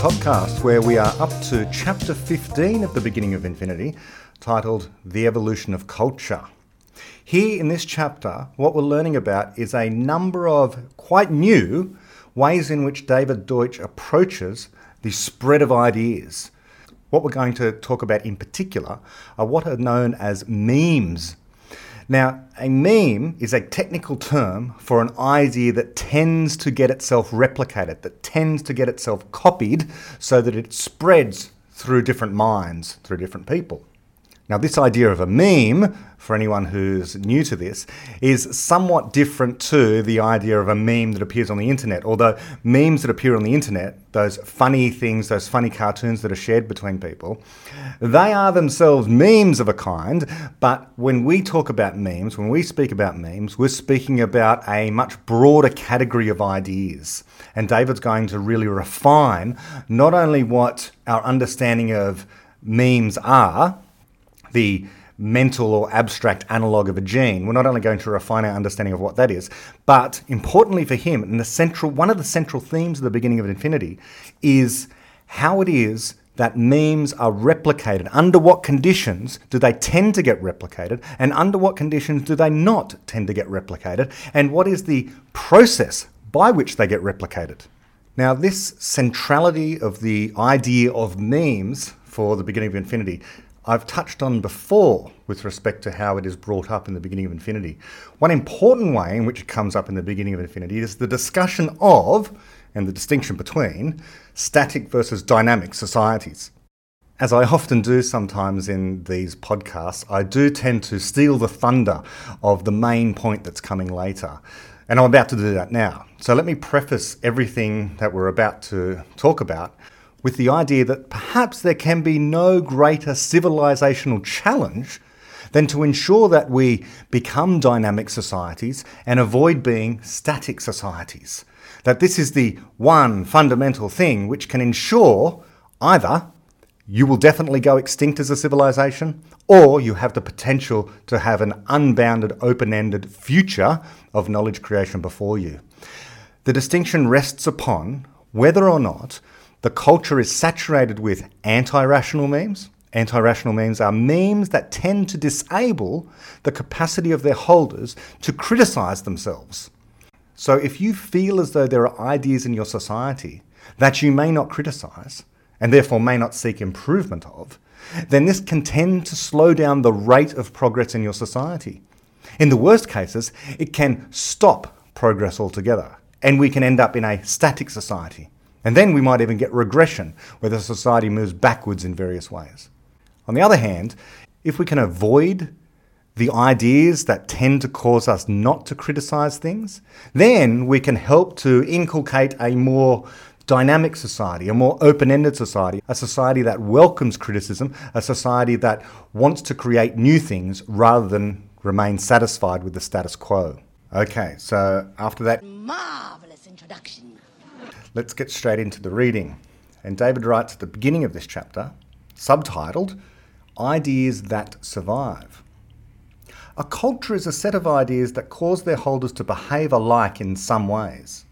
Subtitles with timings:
[0.00, 3.94] ToKCast, where we are up to chapter 15 of the beginning of Infinity,
[4.40, 6.46] titled The Evolution of Culture.
[7.22, 11.98] Here in this chapter, what we're learning about is a number of quite new
[12.34, 14.70] ways in which David Deutsch approaches
[15.02, 16.50] the spread of ideas.
[17.10, 19.00] What we're going to talk about in particular
[19.36, 21.36] are what are known as memes.
[22.10, 27.30] Now, a meme is a technical term for an idea that tends to get itself
[27.30, 29.86] replicated, that tends to get itself copied
[30.18, 33.84] so that it spreads through different minds, through different people.
[34.50, 37.86] Now, this idea of a meme, for anyone who's new to this,
[38.20, 42.04] is somewhat different to the idea of a meme that appears on the internet.
[42.04, 46.36] Although memes that appear on the internet, those funny things, those funny cartoons that are
[46.36, 47.40] shared between people,
[48.00, 50.26] they are themselves memes of a kind.
[50.58, 54.90] But when we talk about memes, when we speak about memes, we're speaking about a
[54.90, 57.22] much broader category of ideas.
[57.54, 59.56] And David's going to really refine
[59.88, 62.26] not only what our understanding of
[62.64, 63.78] memes are,
[64.52, 64.86] the
[65.20, 67.46] mental or abstract analog of a gene.
[67.46, 69.50] We're not only going to refine our understanding of what that is,
[69.84, 73.38] but importantly for him, and the central one of the central themes of the beginning
[73.38, 73.98] of Infinity
[74.40, 74.88] is
[75.26, 78.08] how it is that memes are replicated.
[78.12, 82.48] Under what conditions do they tend to get replicated, and under what conditions do they
[82.48, 87.66] not tend to get replicated, and what is the process by which they get replicated?
[88.16, 93.20] Now, this centrality of the idea of memes for the beginning of Infinity
[93.66, 97.26] I've touched on before with respect to how it is brought up in the beginning
[97.26, 97.78] of Infinity.
[98.18, 101.06] One important way in which it comes up in the beginning of Infinity is the
[101.06, 102.36] discussion of,
[102.74, 106.52] and the distinction between, static versus dynamic societies.
[107.18, 112.02] As I often do sometimes in these podcasts, I do tend to steal the thunder
[112.42, 114.40] of the main point that's coming later.
[114.88, 116.06] And I'm about to do that now.
[116.18, 119.76] So let me preface everything that we're about to talk about
[120.22, 125.00] with the idea that perhaps there can be no greater civilizational challenge
[125.52, 131.44] than to ensure that we become dynamic societies and avoid being static societies.
[131.84, 135.42] That this is the one fundamental thing which can ensure
[135.80, 136.30] either
[136.86, 141.40] you will definitely go extinct as a civilization, or you have the potential to have
[141.40, 143.80] an unbounded, open ended future
[144.12, 145.60] of knowledge creation before you.
[146.44, 149.20] The distinction rests upon whether or not
[149.62, 152.70] the culture is saturated with anti rational memes.
[152.92, 156.08] Anti rational memes are memes that tend to disable
[156.42, 159.70] the capacity of their holders to criticize themselves.
[160.34, 163.42] So if you feel as though there are ideas in your society
[163.76, 165.24] that you may not criticize,
[165.60, 167.58] and therefore may not seek improvement of,
[168.08, 171.82] then this can tend to slow down the rate of progress in your society.
[172.38, 177.04] In the worst cases, it can stop progress altogether, and we can end up in
[177.04, 178.30] a static society
[178.64, 182.70] and then we might even get regression, where the society moves backwards in various ways.
[183.26, 183.94] On the other hand,
[184.44, 185.54] if we can avoid
[186.16, 189.80] the ideas that tend to cause us not to criticize things,
[190.12, 193.08] then we can help to inculcate a more
[193.46, 198.82] dynamic society, a more open ended society, a society that welcomes criticism, a society that
[199.12, 203.58] wants to create new things rather than remain satisfied with the status quo.
[203.92, 207.18] Okay, so after that marvelous introduction
[207.94, 209.40] Let's get straight into the reading.
[209.82, 211.72] And David writes at the beginning of this chapter,
[212.14, 213.00] subtitled
[213.58, 215.42] Ideas That Survive.
[216.56, 220.36] A culture is a set of ideas that cause their holders to behave alike in
[220.36, 221.24] some ways.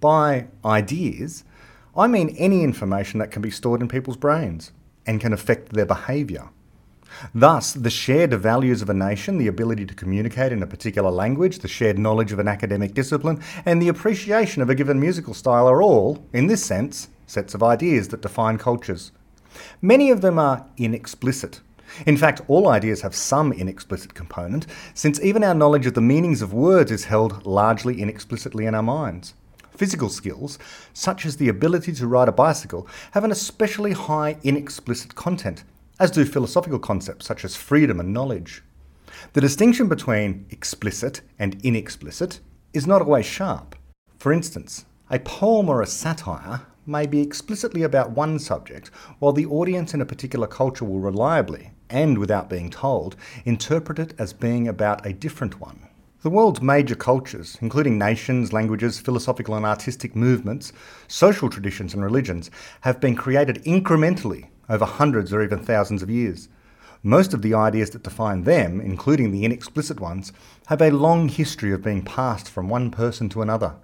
[0.00, 1.44] By ideas,
[1.96, 4.72] I mean any information that can be stored in people's brains
[5.06, 6.50] and can affect their behaviour.
[7.34, 11.60] Thus, the shared values of a nation, the ability to communicate in a particular language,
[11.60, 15.68] the shared knowledge of an academic discipline, and the appreciation of a given musical style
[15.68, 19.12] are all, in this sense, sets of ideas that define cultures.
[19.80, 21.60] Many of them are inexplicit.
[22.04, 26.42] In fact, all ideas have some inexplicit component, since even our knowledge of the meanings
[26.42, 29.34] of words is held largely inexplicitly in our minds.
[29.70, 30.58] Physical skills,
[30.92, 35.64] such as the ability to ride a bicycle, have an especially high inexplicit content,
[35.98, 38.62] as do philosophical concepts such as freedom and knowledge.
[39.32, 42.40] The distinction between explicit and inexplicit
[42.72, 43.74] is not always sharp.
[44.18, 48.88] For instance, a poem or a satire may be explicitly about one subject,
[49.18, 54.14] while the audience in a particular culture will reliably, and without being told, interpret it
[54.18, 55.80] as being about a different one.
[56.22, 60.72] The world's major cultures, including nations, languages, philosophical and artistic movements,
[61.08, 62.50] social traditions, and religions,
[62.80, 66.48] have been created incrementally over hundreds or even thousands of years.
[67.02, 70.32] Most of the ideas that define them, including the inexplicit ones,
[70.66, 73.76] have a long history of being passed from one person to another.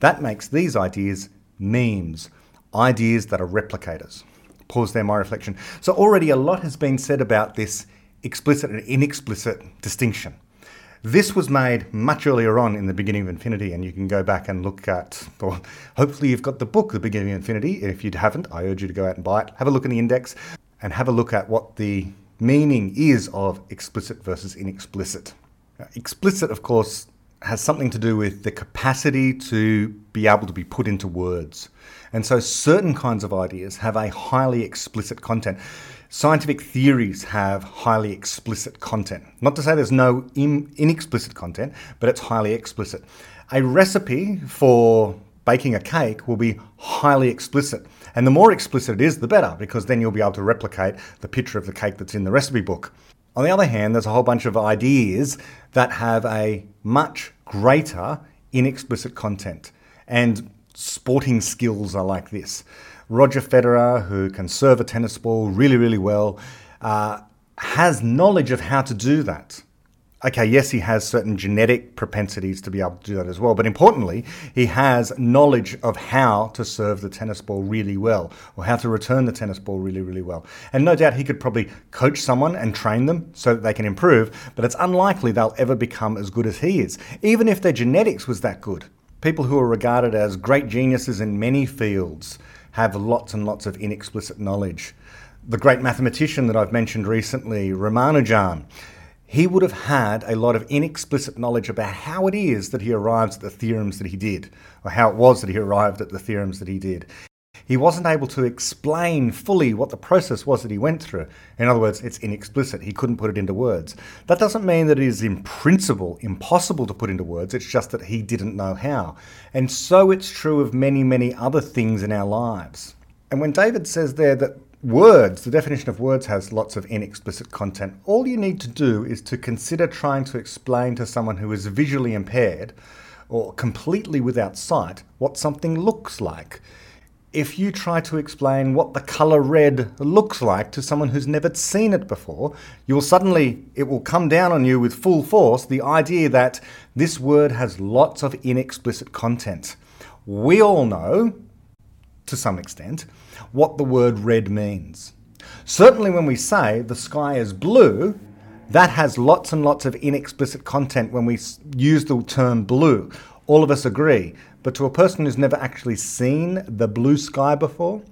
[0.00, 2.30] That makes these ideas memes,
[2.74, 4.24] ideas that are replicators.
[4.68, 5.56] Pause there, my reflection.
[5.80, 7.86] So, already a lot has been said about this
[8.22, 10.34] explicit and inexplicit distinction.
[11.02, 14.22] This was made much earlier on in the beginning of Infinity, and you can go
[14.22, 15.58] back and look at, or
[15.96, 17.82] hopefully you've got the book, The Beginning of Infinity.
[17.82, 19.50] If you haven't, I urge you to go out and buy it.
[19.56, 20.36] Have a look in the index
[20.82, 22.06] and have a look at what the
[22.38, 25.32] meaning is of explicit versus inexplicit.
[25.94, 27.06] Explicit, of course,
[27.40, 31.70] has something to do with the capacity to be able to be put into words.
[32.12, 35.56] And so certain kinds of ideas have a highly explicit content.
[36.12, 39.22] Scientific theories have highly explicit content.
[39.40, 43.04] Not to say there's no in, inexplicit content, but it's highly explicit.
[43.52, 45.14] A recipe for
[45.44, 47.86] baking a cake will be highly explicit.
[48.16, 50.96] And the more explicit it is, the better, because then you'll be able to replicate
[51.20, 52.92] the picture of the cake that's in the recipe book.
[53.36, 55.38] On the other hand, there's a whole bunch of ideas
[55.74, 58.18] that have a much greater
[58.52, 59.70] inexplicit content.
[60.08, 62.64] And sporting skills are like this.
[63.10, 66.38] Roger Federer, who can serve a tennis ball really, really well,
[66.80, 67.20] uh,
[67.58, 69.60] has knowledge of how to do that.
[70.24, 73.56] Okay, yes, he has certain genetic propensities to be able to do that as well,
[73.56, 74.24] but importantly,
[74.54, 78.88] he has knowledge of how to serve the tennis ball really well or how to
[78.88, 80.46] return the tennis ball really, really well.
[80.72, 83.86] And no doubt he could probably coach someone and train them so that they can
[83.86, 87.72] improve, but it's unlikely they'll ever become as good as he is, even if their
[87.72, 88.84] genetics was that good.
[89.20, 92.38] People who are regarded as great geniuses in many fields
[92.72, 94.94] have lots and lots of inexplicit knowledge.
[95.48, 98.64] The great mathematician that I've mentioned recently, Ramanujan,
[99.26, 102.92] he would have had a lot of inexplicit knowledge about how it is that he
[102.92, 104.50] arrives at the theorems that he did,
[104.84, 107.06] or how it was that he arrived at the theorems that he did.
[107.70, 111.28] He wasn't able to explain fully what the process was that he went through.
[111.56, 112.82] In other words, it's inexplicit.
[112.82, 113.94] He couldn't put it into words.
[114.26, 117.54] That doesn't mean that it is in principle impossible to put into words.
[117.54, 119.14] It's just that he didn't know how.
[119.54, 122.96] And so it's true of many, many other things in our lives.
[123.30, 127.52] And when David says there that words, the definition of words has lots of inexplicit
[127.52, 131.52] content, all you need to do is to consider trying to explain to someone who
[131.52, 132.72] is visually impaired
[133.28, 136.60] or completely without sight what something looks like
[137.32, 141.54] if you try to explain what the color red looks like to someone who's never
[141.54, 142.56] seen it before,
[142.86, 146.60] you will suddenly, it will come down on you with full force the idea that
[146.96, 149.76] this word has lots of inexplicit content.
[150.26, 151.34] We all know,
[152.26, 153.06] to some extent,
[153.52, 155.12] what the word red means.
[155.64, 158.18] Certainly, when we say the sky is blue,
[158.70, 161.38] that has lots and lots of inexplicit content when we
[161.76, 163.10] use the term blue.
[163.46, 167.54] All of us agree but to a person who's never actually seen the blue sky
[167.54, 168.02] before,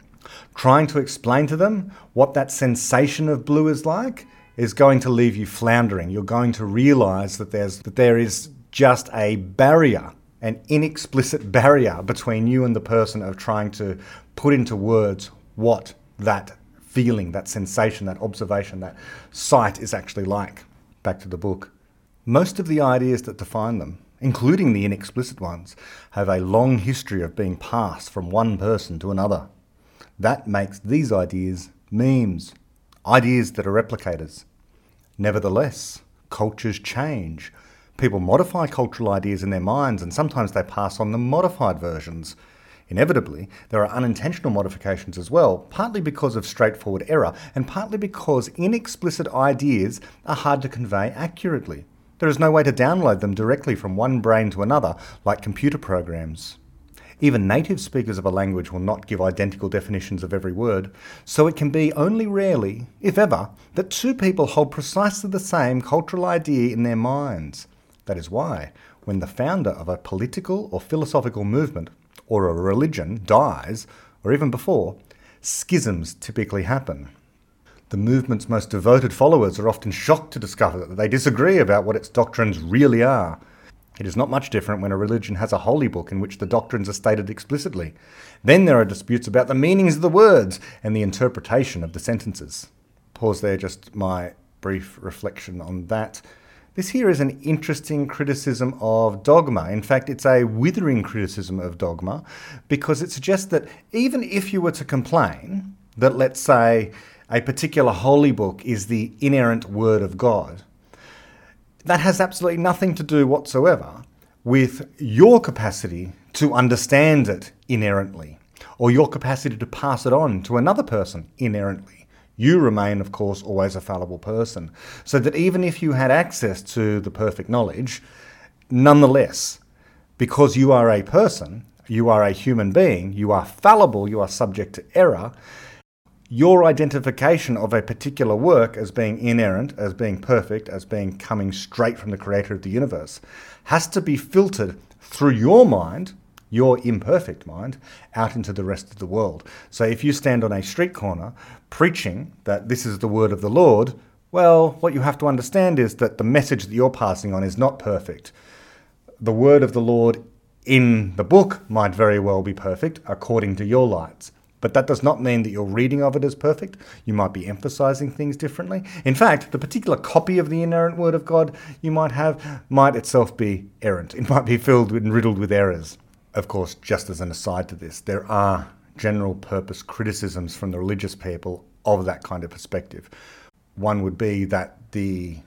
[0.55, 5.09] trying to explain to them what that sensation of blue is like is going to
[5.09, 6.11] leave you floundering.
[6.11, 10.13] You're going to realize that there's that there is just a barrier,
[10.43, 13.99] an inexplicit barrier between you and the person of trying to
[14.37, 18.97] put into words what that feeling, that sensation, that observation, that
[19.31, 20.65] sight is actually like.
[21.03, 21.71] Back to the book.
[22.27, 25.77] Most of the ideas that define them including the inexplicit ones,
[26.13, 29.49] have a long history of being passed from one person to another.
[30.19, 32.55] That makes these ideas memes,
[33.07, 34.45] ideas that are replicators.
[35.17, 37.53] Nevertheless, cultures change.
[37.97, 42.37] People modify cultural ideas in their minds, and sometimes they pass on the modified versions.
[42.89, 48.49] Inevitably, there are unintentional modifications as well, partly because of straightforward error, and partly because
[48.57, 51.85] inexplicit ideas are hard to convey accurately.
[52.19, 55.79] There is no way to download them directly from one brain to another like computer
[55.79, 56.59] programs.
[57.21, 60.93] Even native speakers of a language will not give identical definitions of every word,
[61.25, 65.81] so it can be only rarely, if ever, that two people hold precisely the same
[65.81, 67.67] cultural idea in their minds.
[68.07, 68.73] That is why,
[69.05, 71.91] when the founder of a political or philosophical movement
[72.29, 73.87] or a religion dies,
[74.23, 74.97] or even before,
[75.41, 77.09] schisms typically happen.
[77.91, 81.97] The movement's most devoted followers are often shocked to discover that they disagree about what
[81.97, 83.41] its doctrines really are.
[83.99, 86.45] It is not much different when a religion has a holy book in which the
[86.45, 87.95] doctrines are stated explicitly.
[88.45, 91.99] Then there are disputes about the meanings of the words and the interpretation of the
[91.99, 92.69] sentences.
[93.15, 96.21] Pause there, just my brief reflection on that.
[96.75, 99.71] This here is an interesting criticism of dogma.
[99.71, 102.23] In fact, it's a withering criticism of dogma
[102.69, 106.93] because it suggests that even if you were to complain that, let's say,
[107.31, 110.63] a particular holy book is the inerrant word of God,
[111.85, 114.03] that has absolutely nothing to do whatsoever
[114.45, 118.39] with your capacity to understand it inerrantly
[118.79, 122.07] or your capacity to pass it on to another person inerrantly.
[122.37, 124.71] You remain, of course, always a fallible person.
[125.05, 128.01] So that even if you had access to the perfect knowledge,
[128.71, 129.59] nonetheless,
[130.19, 134.29] because you are a person, you are a human being, you are fallible, you are
[134.29, 135.33] subject to error,
[136.29, 141.53] your identification of a particular work as being inerrant, as being perfect, as being coming
[141.53, 143.21] straight from the creator of the universe,
[143.65, 146.13] has to be filtered through your mind,
[146.51, 147.79] your imperfect mind,
[148.15, 149.43] out into the rest of the world.
[149.71, 151.33] So if you stand on a street corner
[151.71, 153.95] preaching that this is the word of the Lord,
[154.31, 157.57] well, what you have to understand is that the message that you're passing on is
[157.57, 158.33] not perfect.
[159.19, 160.23] The word of the Lord
[160.67, 164.33] in the book might very well be perfect according to your lights.
[164.61, 166.77] But that does not mean that your reading of it is perfect.
[167.05, 168.83] You might be emphasizing things differently.
[169.05, 172.97] In fact, the particular copy of the inerrant word of God you might have might
[172.97, 174.15] itself be errant.
[174.15, 175.99] It might be filled and riddled with errors.
[176.35, 180.79] Of course, just as an aside to this, there are general purpose criticisms from the
[180.79, 183.09] religious people of that kind of perspective.
[183.77, 185.39] One would be that the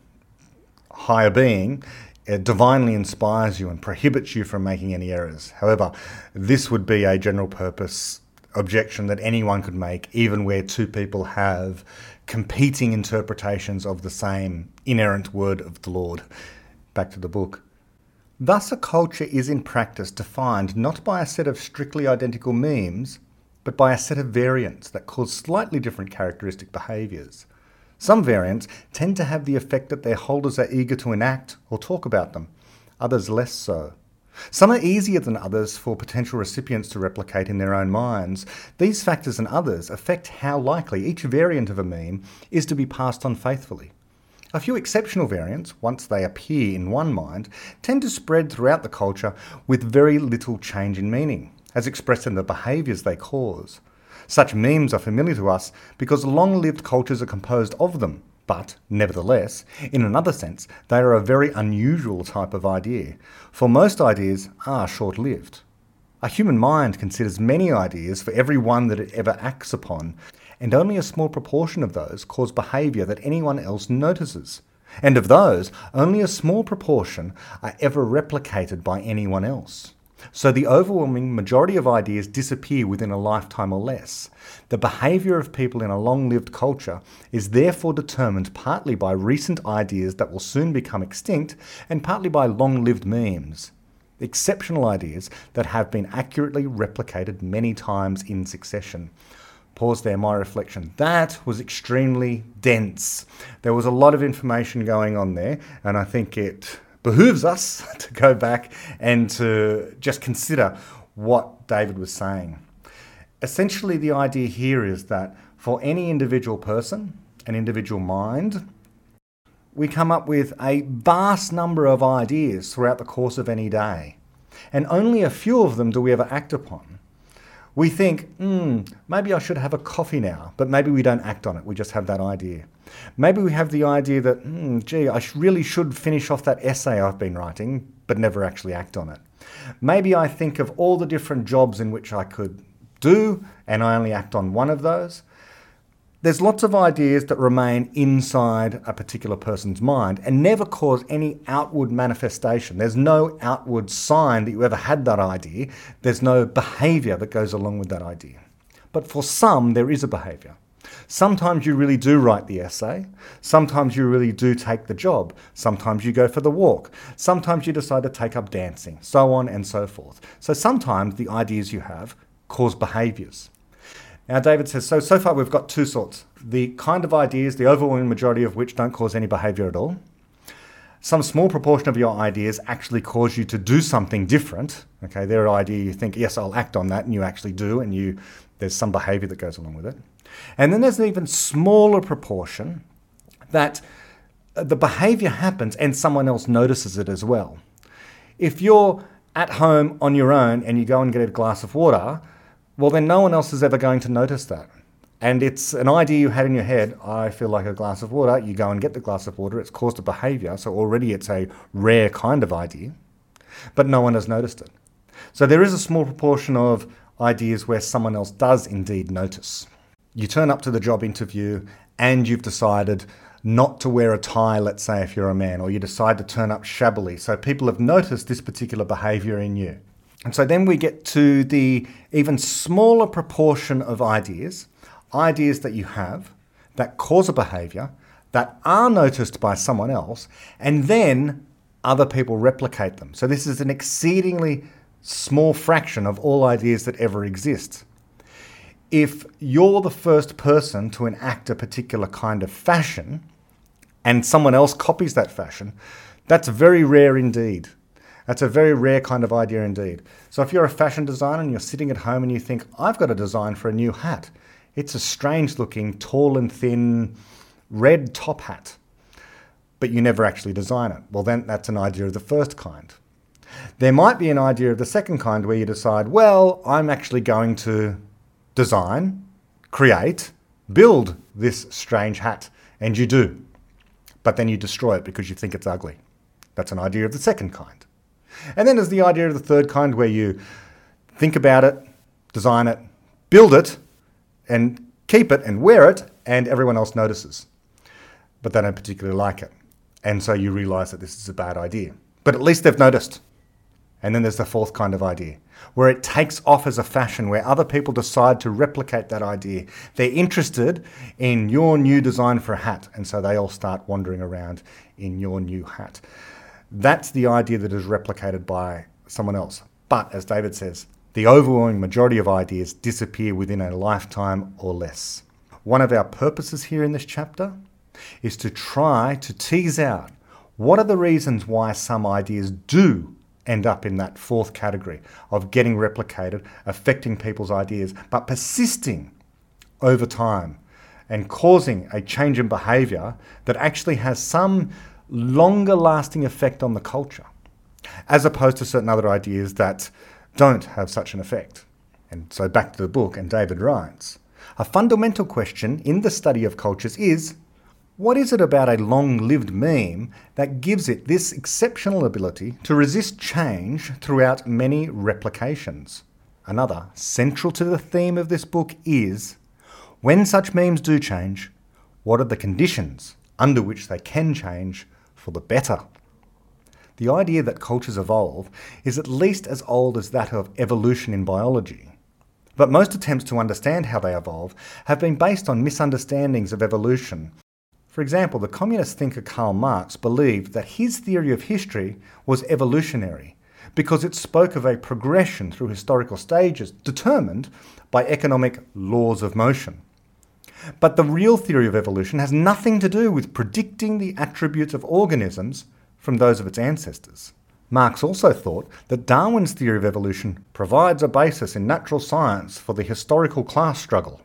[0.89, 1.83] higher being
[2.27, 5.51] uh, divinely inspires you and prohibits you from making any errors.
[5.51, 5.91] However,
[6.33, 8.20] this would be a general purpose
[8.55, 11.84] objection that anyone could make, even where two people have
[12.25, 16.22] competing interpretations of the same inerrant word of the Lord.
[16.93, 17.62] Back to the book.
[18.39, 23.20] Thus, a culture is in practice defined not by a set of strictly identical memes,
[23.63, 27.46] but by a set of variants that cause slightly different characteristic behaviours.
[27.98, 31.77] Some variants tend to have the effect that their holders are eager to enact or
[31.77, 32.48] talk about them,
[33.00, 33.93] others less so.
[34.50, 38.45] Some are easier than others for potential recipients to replicate in their own minds.
[38.77, 42.85] These factors and others affect how likely each variant of a meme is to be
[42.85, 43.91] passed on faithfully.
[44.53, 47.47] A few exceptional variants, once they appear in one mind,
[47.81, 49.33] tend to spread throughout the culture
[49.67, 53.79] with very little change in meaning, as expressed in the behaviours they cause.
[54.27, 58.75] Such memes are familiar to us because long lived cultures are composed of them, but,
[58.89, 63.15] nevertheless, in another sense, they are a very unusual type of idea,
[63.51, 65.62] for most ideas are short lived.
[66.21, 70.15] A human mind considers many ideas for every one that it ever acts upon,
[70.60, 74.62] and only a small proportion of those cause behaviour that anyone else notices.
[75.01, 77.33] And of those, only a small proportion
[77.63, 79.93] are ever replicated by anyone else.
[80.31, 84.29] So the overwhelming majority of ideas disappear within a lifetime or less.
[84.69, 87.01] The behaviour of people in a long lived culture
[87.31, 91.55] is therefore determined partly by recent ideas that will soon become extinct
[91.89, 93.71] and partly by long lived memes.
[94.19, 99.09] Exceptional ideas that have been accurately replicated many times in succession.
[99.73, 100.93] Pause there, my reflection.
[100.97, 103.25] That was extremely dense.
[103.63, 107.84] There was a lot of information going on there, and I think it behooves us
[108.00, 110.77] to go back and to just consider
[111.15, 112.60] what David was saying.
[113.41, 117.17] Essentially, the idea here is that for any individual person,
[117.48, 118.67] an individual mind,
[119.74, 124.17] we come up with a vast number of ideas throughout the course of any day,
[124.74, 127.00] and only a few of them do we ever act upon.
[127.75, 131.47] We think, hmm, maybe I should have a coffee now, but maybe we don't act
[131.47, 132.65] on it, we just have that idea.
[133.17, 136.99] Maybe we have the idea that, hmm, gee, I really should finish off that essay
[136.99, 139.19] I've been writing, but never actually act on it.
[139.79, 142.61] Maybe I think of all the different jobs in which I could
[142.99, 145.23] do, and I only act on one of those.
[146.23, 151.39] There's lots of ideas that remain inside a particular person's mind and never cause any
[151.47, 152.77] outward manifestation.
[152.77, 155.69] There's no outward sign that you ever had that idea.
[156.03, 158.39] There's no behavior that goes along with that idea.
[158.91, 160.57] But for some, there is a behavior.
[161.07, 163.07] Sometimes you really do write the essay.
[163.41, 165.33] Sometimes you really do take the job.
[165.55, 166.91] Sometimes you go for the walk.
[167.15, 170.21] Sometimes you decide to take up dancing, so on and so forth.
[170.39, 172.15] So sometimes the ideas you have
[172.47, 173.49] cause behaviors.
[174.31, 176.23] Now, David says, so, so far we've got two sorts.
[176.41, 179.97] The kind of ideas, the overwhelming majority of which don't cause any behavior at all.
[181.01, 184.85] Some small proportion of your ideas actually cause you to do something different.
[185.03, 187.93] Okay, their idea, you think, yes, I'll act on that, and you actually do, and
[187.93, 188.19] you
[188.59, 189.97] there's some behavior that goes along with it.
[190.57, 192.85] And then there's an even smaller proportion
[193.50, 193.81] that
[194.55, 197.57] uh, the behavior happens and someone else notices it as well.
[198.39, 199.03] If you're
[199.35, 202.21] at home on your own and you go and get a glass of water,
[202.81, 204.69] well, then no one else is ever going to notice that.
[205.21, 208.11] And it's an idea you had in your head I feel like a glass of
[208.11, 208.39] water.
[208.39, 211.29] You go and get the glass of water, it's caused a behavior, so already it's
[211.29, 212.93] a rare kind of idea,
[213.75, 214.71] but no one has noticed it.
[215.31, 219.67] So there is a small proportion of ideas where someone else does indeed notice.
[220.15, 221.65] You turn up to the job interview
[222.00, 223.05] and you've decided
[223.43, 226.23] not to wear a tie, let's say, if you're a man, or you decide to
[226.23, 227.17] turn up shabbily.
[227.17, 229.79] So people have noticed this particular behavior in you.
[230.23, 234.67] And so then we get to the even smaller proportion of ideas,
[235.13, 236.31] ideas that you have
[236.75, 237.91] that cause a behavior
[238.31, 240.27] that are noticed by someone else,
[240.59, 241.45] and then
[241.83, 243.13] other people replicate them.
[243.13, 244.63] So this is an exceedingly
[245.01, 247.83] small fraction of all ideas that ever exist.
[248.91, 253.23] If you're the first person to enact a particular kind of fashion
[254.05, 255.73] and someone else copies that fashion,
[256.27, 257.69] that's very rare indeed.
[258.31, 260.03] That's a very rare kind of idea indeed.
[260.29, 262.97] So if you're a fashion designer and you're sitting at home and you think, I've
[262.97, 264.29] got a design for a new hat,
[264.73, 267.13] it's a strange looking, tall and thin,
[267.69, 268.77] red top hat,
[269.81, 271.03] but you never actually design it.
[271.11, 272.93] Well, then that's an idea of the first kind.
[273.79, 277.19] There might be an idea of the second kind where you decide, well, I'm actually
[277.19, 277.97] going to
[278.55, 279.25] design,
[279.71, 280.31] create,
[280.71, 283.41] build this strange hat, and you do.
[284.23, 285.97] But then you destroy it because you think it's ugly.
[286.55, 287.85] That's an idea of the second kind.
[288.55, 290.39] And then there's the idea of the third kind where you
[291.17, 291.77] think about it,
[292.33, 292.79] design it,
[293.29, 293.77] build it,
[294.50, 297.48] and keep it and wear it, and everyone else notices.
[298.41, 299.51] But they don't particularly like it.
[300.03, 301.93] And so you realize that this is a bad idea.
[302.24, 303.21] But at least they've noticed.
[304.03, 305.38] And then there's the fourth kind of idea,
[305.75, 309.67] where it takes off as a fashion, where other people decide to replicate that idea.
[309.95, 310.83] They're interested
[311.19, 314.63] in your new design for a hat, and so they all start wandering around
[314.98, 316.01] in your new hat.
[316.71, 319.61] That's the idea that is replicated by someone else.
[319.89, 325.23] But as David says, the overwhelming majority of ideas disappear within a lifetime or less.
[325.63, 327.53] One of our purposes here in this chapter
[328.21, 330.11] is to try to tease out
[330.55, 335.51] what are the reasons why some ideas do end up in that fourth category of
[335.51, 339.11] getting replicated, affecting people's ideas, but persisting
[339.81, 340.57] over time
[341.09, 344.71] and causing a change in behavior that actually has some
[345.11, 347.25] longer lasting effect on the culture,
[348.07, 349.91] as opposed to certain other ideas that
[350.37, 351.65] don't have such an effect.
[352.09, 354.17] And so back to the book, and David writes
[354.57, 357.35] A fundamental question in the study of cultures is
[357.97, 362.74] what is it about a long lived meme that gives it this exceptional ability to
[362.74, 366.03] resist change throughout many replications?
[366.47, 369.37] Another, central to the theme of this book, is
[370.00, 371.51] when such memes do change,
[372.03, 374.87] what are the conditions under which they can change
[375.22, 375.79] for the better?
[376.98, 378.50] The idea that cultures evolve
[378.84, 381.90] is at least as old as that of evolution in biology.
[382.57, 384.55] But most attempts to understand how they evolve
[384.86, 387.31] have been based on misunderstandings of evolution
[387.92, 393.36] for example, the communist thinker Karl Marx believed that his theory of history was evolutionary
[393.75, 397.50] because it spoke of a progression through historical stages determined
[397.92, 399.81] by economic laws of motion.
[400.79, 404.85] But the real theory of evolution has nothing to do with predicting the attributes of
[404.85, 405.65] organisms
[405.97, 407.33] from those of its ancestors.
[407.69, 412.74] Marx also thought that Darwin's theory of evolution provides a basis in natural science for
[412.74, 414.19] the historical class struggle.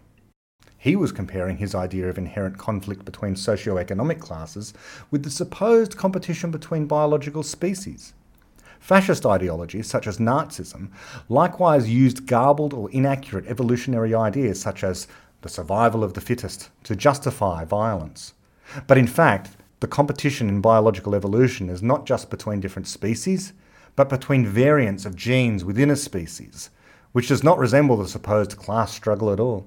[0.76, 4.74] He was comparing his idea of inherent conflict between socio-economic classes
[5.10, 8.14] with the supposed competition between biological species.
[8.78, 10.90] Fascist ideologies, such as Nazism,
[11.28, 15.08] likewise used garbled or inaccurate evolutionary ideas such as
[15.42, 18.34] the survival of the fittest to justify violence.
[18.86, 23.52] But in fact, the competition in biological evolution is not just between different species,
[23.94, 26.70] but between variants of genes within a species,
[27.12, 29.66] which does not resemble the supposed class struggle at all.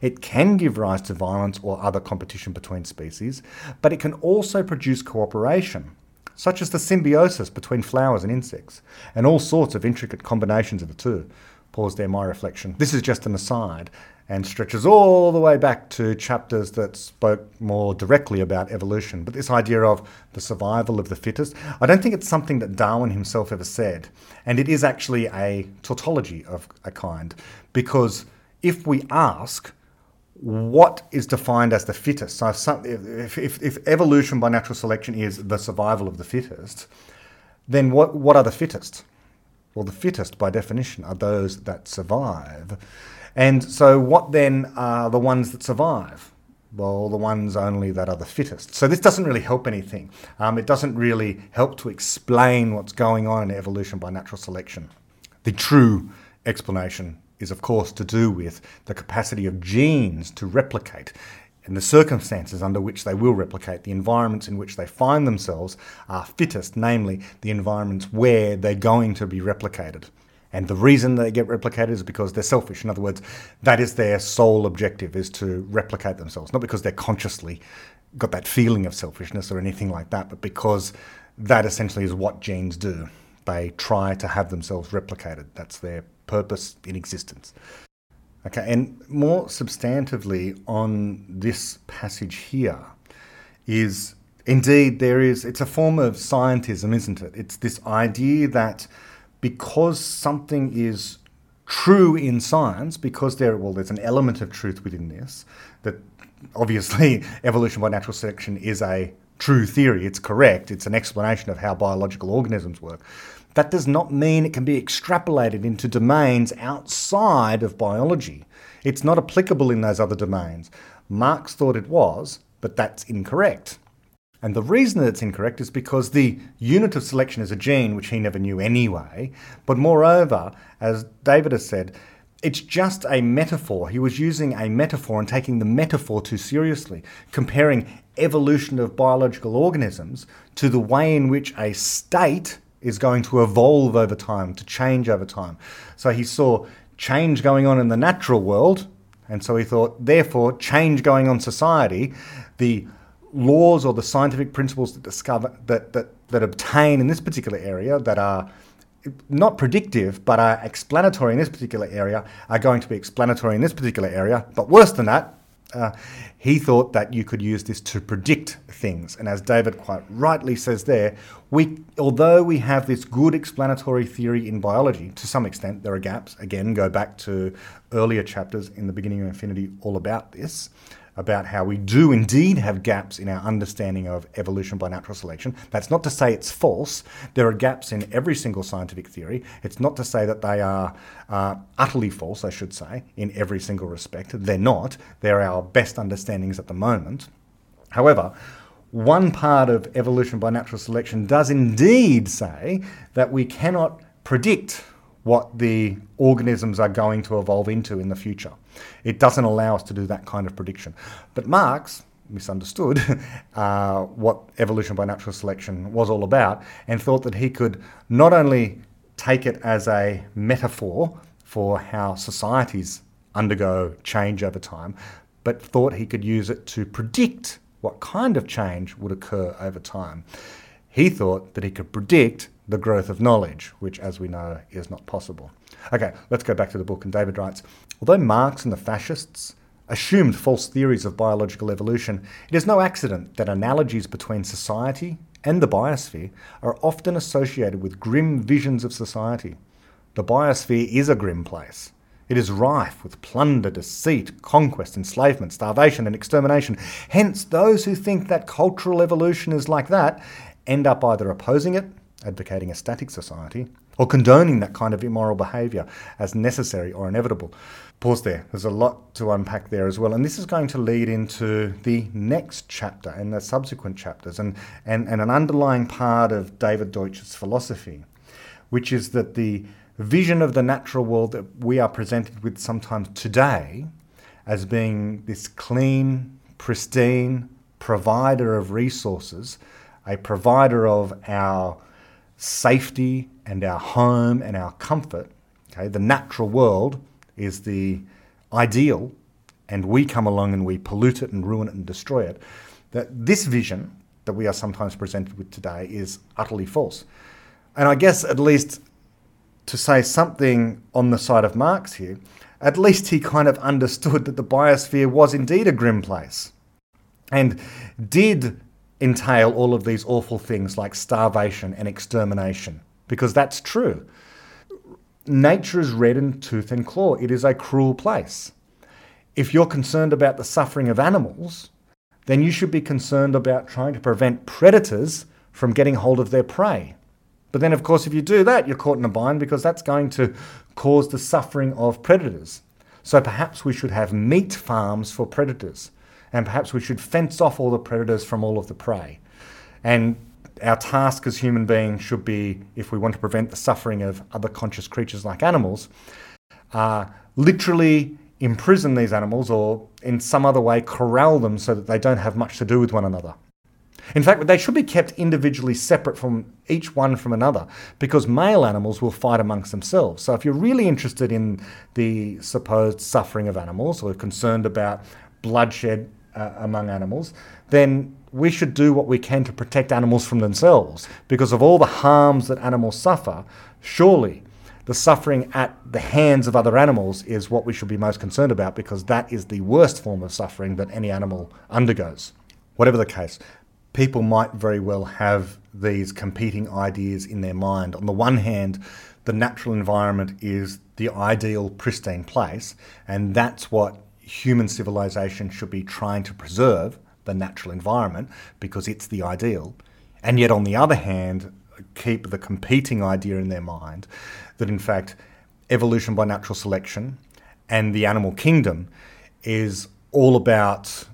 [0.00, 3.42] It can give rise to violence or other competition between species,
[3.80, 5.92] but it can also produce cooperation,
[6.34, 8.82] such as the symbiosis between flowers and insects,
[9.14, 11.28] and all sorts of intricate combinations of the two.
[11.72, 12.74] Pause there, my reflection.
[12.78, 13.90] This is just an aside
[14.28, 19.24] and stretches all the way back to chapters that spoke more directly about evolution.
[19.24, 22.76] But this idea of the survival of the fittest, I don't think it's something that
[22.76, 24.08] Darwin himself ever said.
[24.44, 27.34] And it is actually a tautology of a kind,
[27.72, 28.26] because
[28.62, 29.72] if we ask
[30.34, 32.48] what is defined as the fittest, so
[32.84, 36.86] if, if, if, evolution by natural selection is the survival of the fittest,
[37.66, 39.04] then what, what are the fittest?
[39.74, 42.76] Well, the fittest, by definition, are those that survive.
[43.36, 46.32] And so, what then are the ones that survive?
[46.76, 48.74] Well, the ones only that are the fittest.
[48.74, 50.10] So, this doesn't really help anything.
[50.38, 54.90] Um, it doesn't really help to explain what's going on in evolution by natural selection.
[55.44, 56.08] The true
[56.46, 61.12] explanation is, of course, to do with the capacity of genes to replicate
[61.68, 65.76] and the circumstances under which they will replicate, the environments in which they find themselves
[66.08, 70.04] are fittest, namely the environments where they're going to be replicated.
[70.52, 72.82] And the reason they get replicated is because they're selfish.
[72.84, 73.20] In other words,
[73.62, 77.60] that is their sole objective is to replicate themselves, not because they're consciously
[78.16, 80.92] got that feeling of selfishness or anything like that, but because
[81.36, 83.08] that essentially is what genes do.
[83.44, 85.46] They try to have themselves replicated.
[85.54, 87.52] That's their purpose in existence.
[88.46, 92.78] Okay, and more substantively on this passage here
[93.66, 94.14] is
[94.46, 97.32] indeed there is, it's a form of scientism, isn't it?
[97.34, 98.86] It's this idea that
[99.40, 101.18] because something is
[101.66, 105.44] true in science, because there well, there's an element of truth within this.
[105.82, 105.96] That
[106.56, 110.06] obviously evolution by natural selection is a true theory.
[110.06, 110.70] It's correct.
[110.70, 113.00] It's an explanation of how biological organisms work.
[113.54, 118.44] That does not mean it can be extrapolated into domains outside of biology.
[118.84, 120.70] It's not applicable in those other domains.
[121.08, 123.78] Marx thought it was, but that's incorrect.
[124.40, 127.96] And the reason that it's incorrect is because the unit of selection is a gene,
[127.96, 129.32] which he never knew anyway.
[129.66, 131.96] But moreover, as David has said,
[132.42, 133.88] it's just a metaphor.
[133.88, 139.56] He was using a metaphor and taking the metaphor too seriously, comparing evolution of biological
[139.56, 144.64] organisms to the way in which a state is going to evolve over time, to
[144.64, 145.58] change over time.
[145.96, 148.86] So he saw change going on in the natural world,
[149.28, 152.14] and so he thought, therefore, change going on society,
[152.58, 152.86] the
[153.32, 157.98] laws or the scientific principles that discover that, that, that obtain in this particular area
[157.98, 158.50] that are
[159.28, 163.60] not predictive but are explanatory in this particular area are going to be explanatory in
[163.60, 164.46] this particular area.
[164.54, 165.34] But worse than that,
[165.74, 165.92] uh,
[166.38, 169.16] he thought that you could use this to predict things.
[169.16, 171.16] And as David quite rightly says there,
[171.50, 175.98] we, although we have this good explanatory theory in biology, to some extent there are
[175.98, 176.36] gaps.
[176.40, 177.54] Again, go back to
[177.92, 180.70] earlier chapters in the beginning of Infinity all about this
[181.18, 185.54] about how we do indeed have gaps in our understanding of evolution by natural selection.
[185.70, 187.02] That's not to say it's false.
[187.34, 189.42] There are gaps in every single scientific theory.
[189.64, 190.94] It's not to say that they are
[191.28, 194.30] uh, utterly false, I should say, in every single respect.
[194.32, 194.96] They're not.
[195.20, 197.28] They're our best understandings at the moment.
[197.90, 198.32] However,
[198.92, 202.82] one part of evolution by natural selection does indeed say
[203.14, 204.84] that we cannot predict
[205.24, 208.52] what the organisms are going to evolve into in the future.
[209.04, 210.94] It doesn't allow us to do that kind of prediction.
[211.34, 213.00] But Marx misunderstood
[213.54, 218.32] uh, what evolution by natural selection was all about and thought that he could not
[218.32, 218.80] only
[219.16, 223.02] take it as a metaphor for how societies
[223.34, 224.94] undergo change over time,
[225.44, 229.78] but thought he could use it to predict what kind of change would occur over
[229.78, 230.24] time.
[230.88, 234.90] He thought that he could predict the growth of knowledge, which, as we know, is
[234.90, 235.50] not possible.
[235.92, 237.04] Okay, let's go back to the book.
[237.04, 237.62] And David writes
[238.00, 239.56] Although Marx and the fascists
[239.88, 245.62] assumed false theories of biological evolution, it is no accident that analogies between society and
[245.62, 246.30] the biosphere
[246.62, 249.56] are often associated with grim visions of society.
[250.14, 251.92] The biosphere is a grim place.
[252.28, 256.76] It is rife with plunder, deceit, conquest, enslavement, starvation, and extermination.
[257.08, 260.22] Hence, those who think that cultural evolution is like that
[260.66, 261.86] end up either opposing it
[262.24, 265.86] advocating a static society, or condoning that kind of immoral behaviour
[266.18, 267.52] as necessary or inevitable.
[268.00, 268.46] Pause there.
[268.52, 270.14] There's a lot to unpack there as well.
[270.14, 274.54] And this is going to lead into the next chapter and the subsequent chapters, and,
[274.86, 278.04] and, and an underlying part of David Deutsch's philosophy,
[278.70, 279.64] which is that the
[279.98, 283.84] vision of the natural world that we are presented with sometimes today
[284.46, 287.48] as being this clean, pristine
[287.80, 289.58] provider of resources,
[290.06, 291.76] a provider of our
[292.36, 295.28] safety and our home and our comfort.
[295.72, 297.00] Okay, the natural world
[297.38, 298.00] is the
[298.52, 299.12] ideal,
[299.68, 302.40] and we come along and we pollute it and ruin it and destroy it.
[302.92, 307.04] That this vision that we are sometimes presented with today is utterly false.
[307.76, 308.80] And I guess at least
[309.66, 312.18] to say something on the side of Marx here,
[312.60, 316.52] at least he kind of understood that the biosphere was indeed a grim place
[317.30, 317.60] and
[318.08, 318.60] did
[319.00, 324.06] entail all of these awful things like starvation and extermination, because that's true.
[325.28, 327.14] Nature is red in tooth and claw.
[327.14, 328.52] It is a cruel place.
[329.36, 331.70] If you're concerned about the suffering of animals,
[332.26, 336.42] then you should be concerned about trying to prevent predators from getting hold of their
[336.42, 336.94] prey.
[337.52, 339.82] But then, of course, if you do that, you're caught in a bind because that's
[339.82, 340.34] going to
[340.74, 342.62] cause the suffering of predators.
[343.02, 345.90] So perhaps we should have meat farms for predators
[346.32, 349.18] and perhaps we should fence off all the predators from all of the prey.
[349.82, 350.16] And
[350.62, 354.22] our task as human beings should be, if we want to prevent the suffering of
[354.32, 355.88] other conscious creatures like animals,
[356.72, 361.98] uh, literally imprison these animals or in some other way corral them so that they
[361.98, 363.34] don't have much to do with one another.
[364.14, 367.66] In fact, they should be kept individually separate from each one from another
[367.98, 370.22] because male animals will fight amongst themselves.
[370.22, 371.60] So, if you're really interested in
[371.94, 375.02] the supposed suffering of animals or concerned about
[375.42, 377.34] bloodshed uh, among animals,
[377.68, 381.08] then we should do what we can to protect animals from themselves.
[381.28, 383.44] Because of all the harms that animals suffer,
[383.80, 384.42] surely
[384.84, 388.52] the suffering at the hands of other animals is what we should be most concerned
[388.52, 392.32] about because that is the worst form of suffering that any animal undergoes.
[392.76, 393.38] Whatever the case,
[393.92, 397.94] people might very well have these competing ideas in their mind.
[397.96, 398.82] On the one hand,
[399.24, 402.74] the natural environment is the ideal, pristine place,
[403.06, 409.06] and that's what human civilization should be trying to preserve the natural environment because it's
[409.06, 409.76] the ideal.
[410.22, 411.52] And yet, on the other hand,
[411.94, 414.08] keep the competing idea in their mind
[414.56, 415.14] that, in fact,
[415.70, 417.18] evolution by natural selection
[417.68, 418.88] and the animal kingdom
[419.44, 421.04] is all about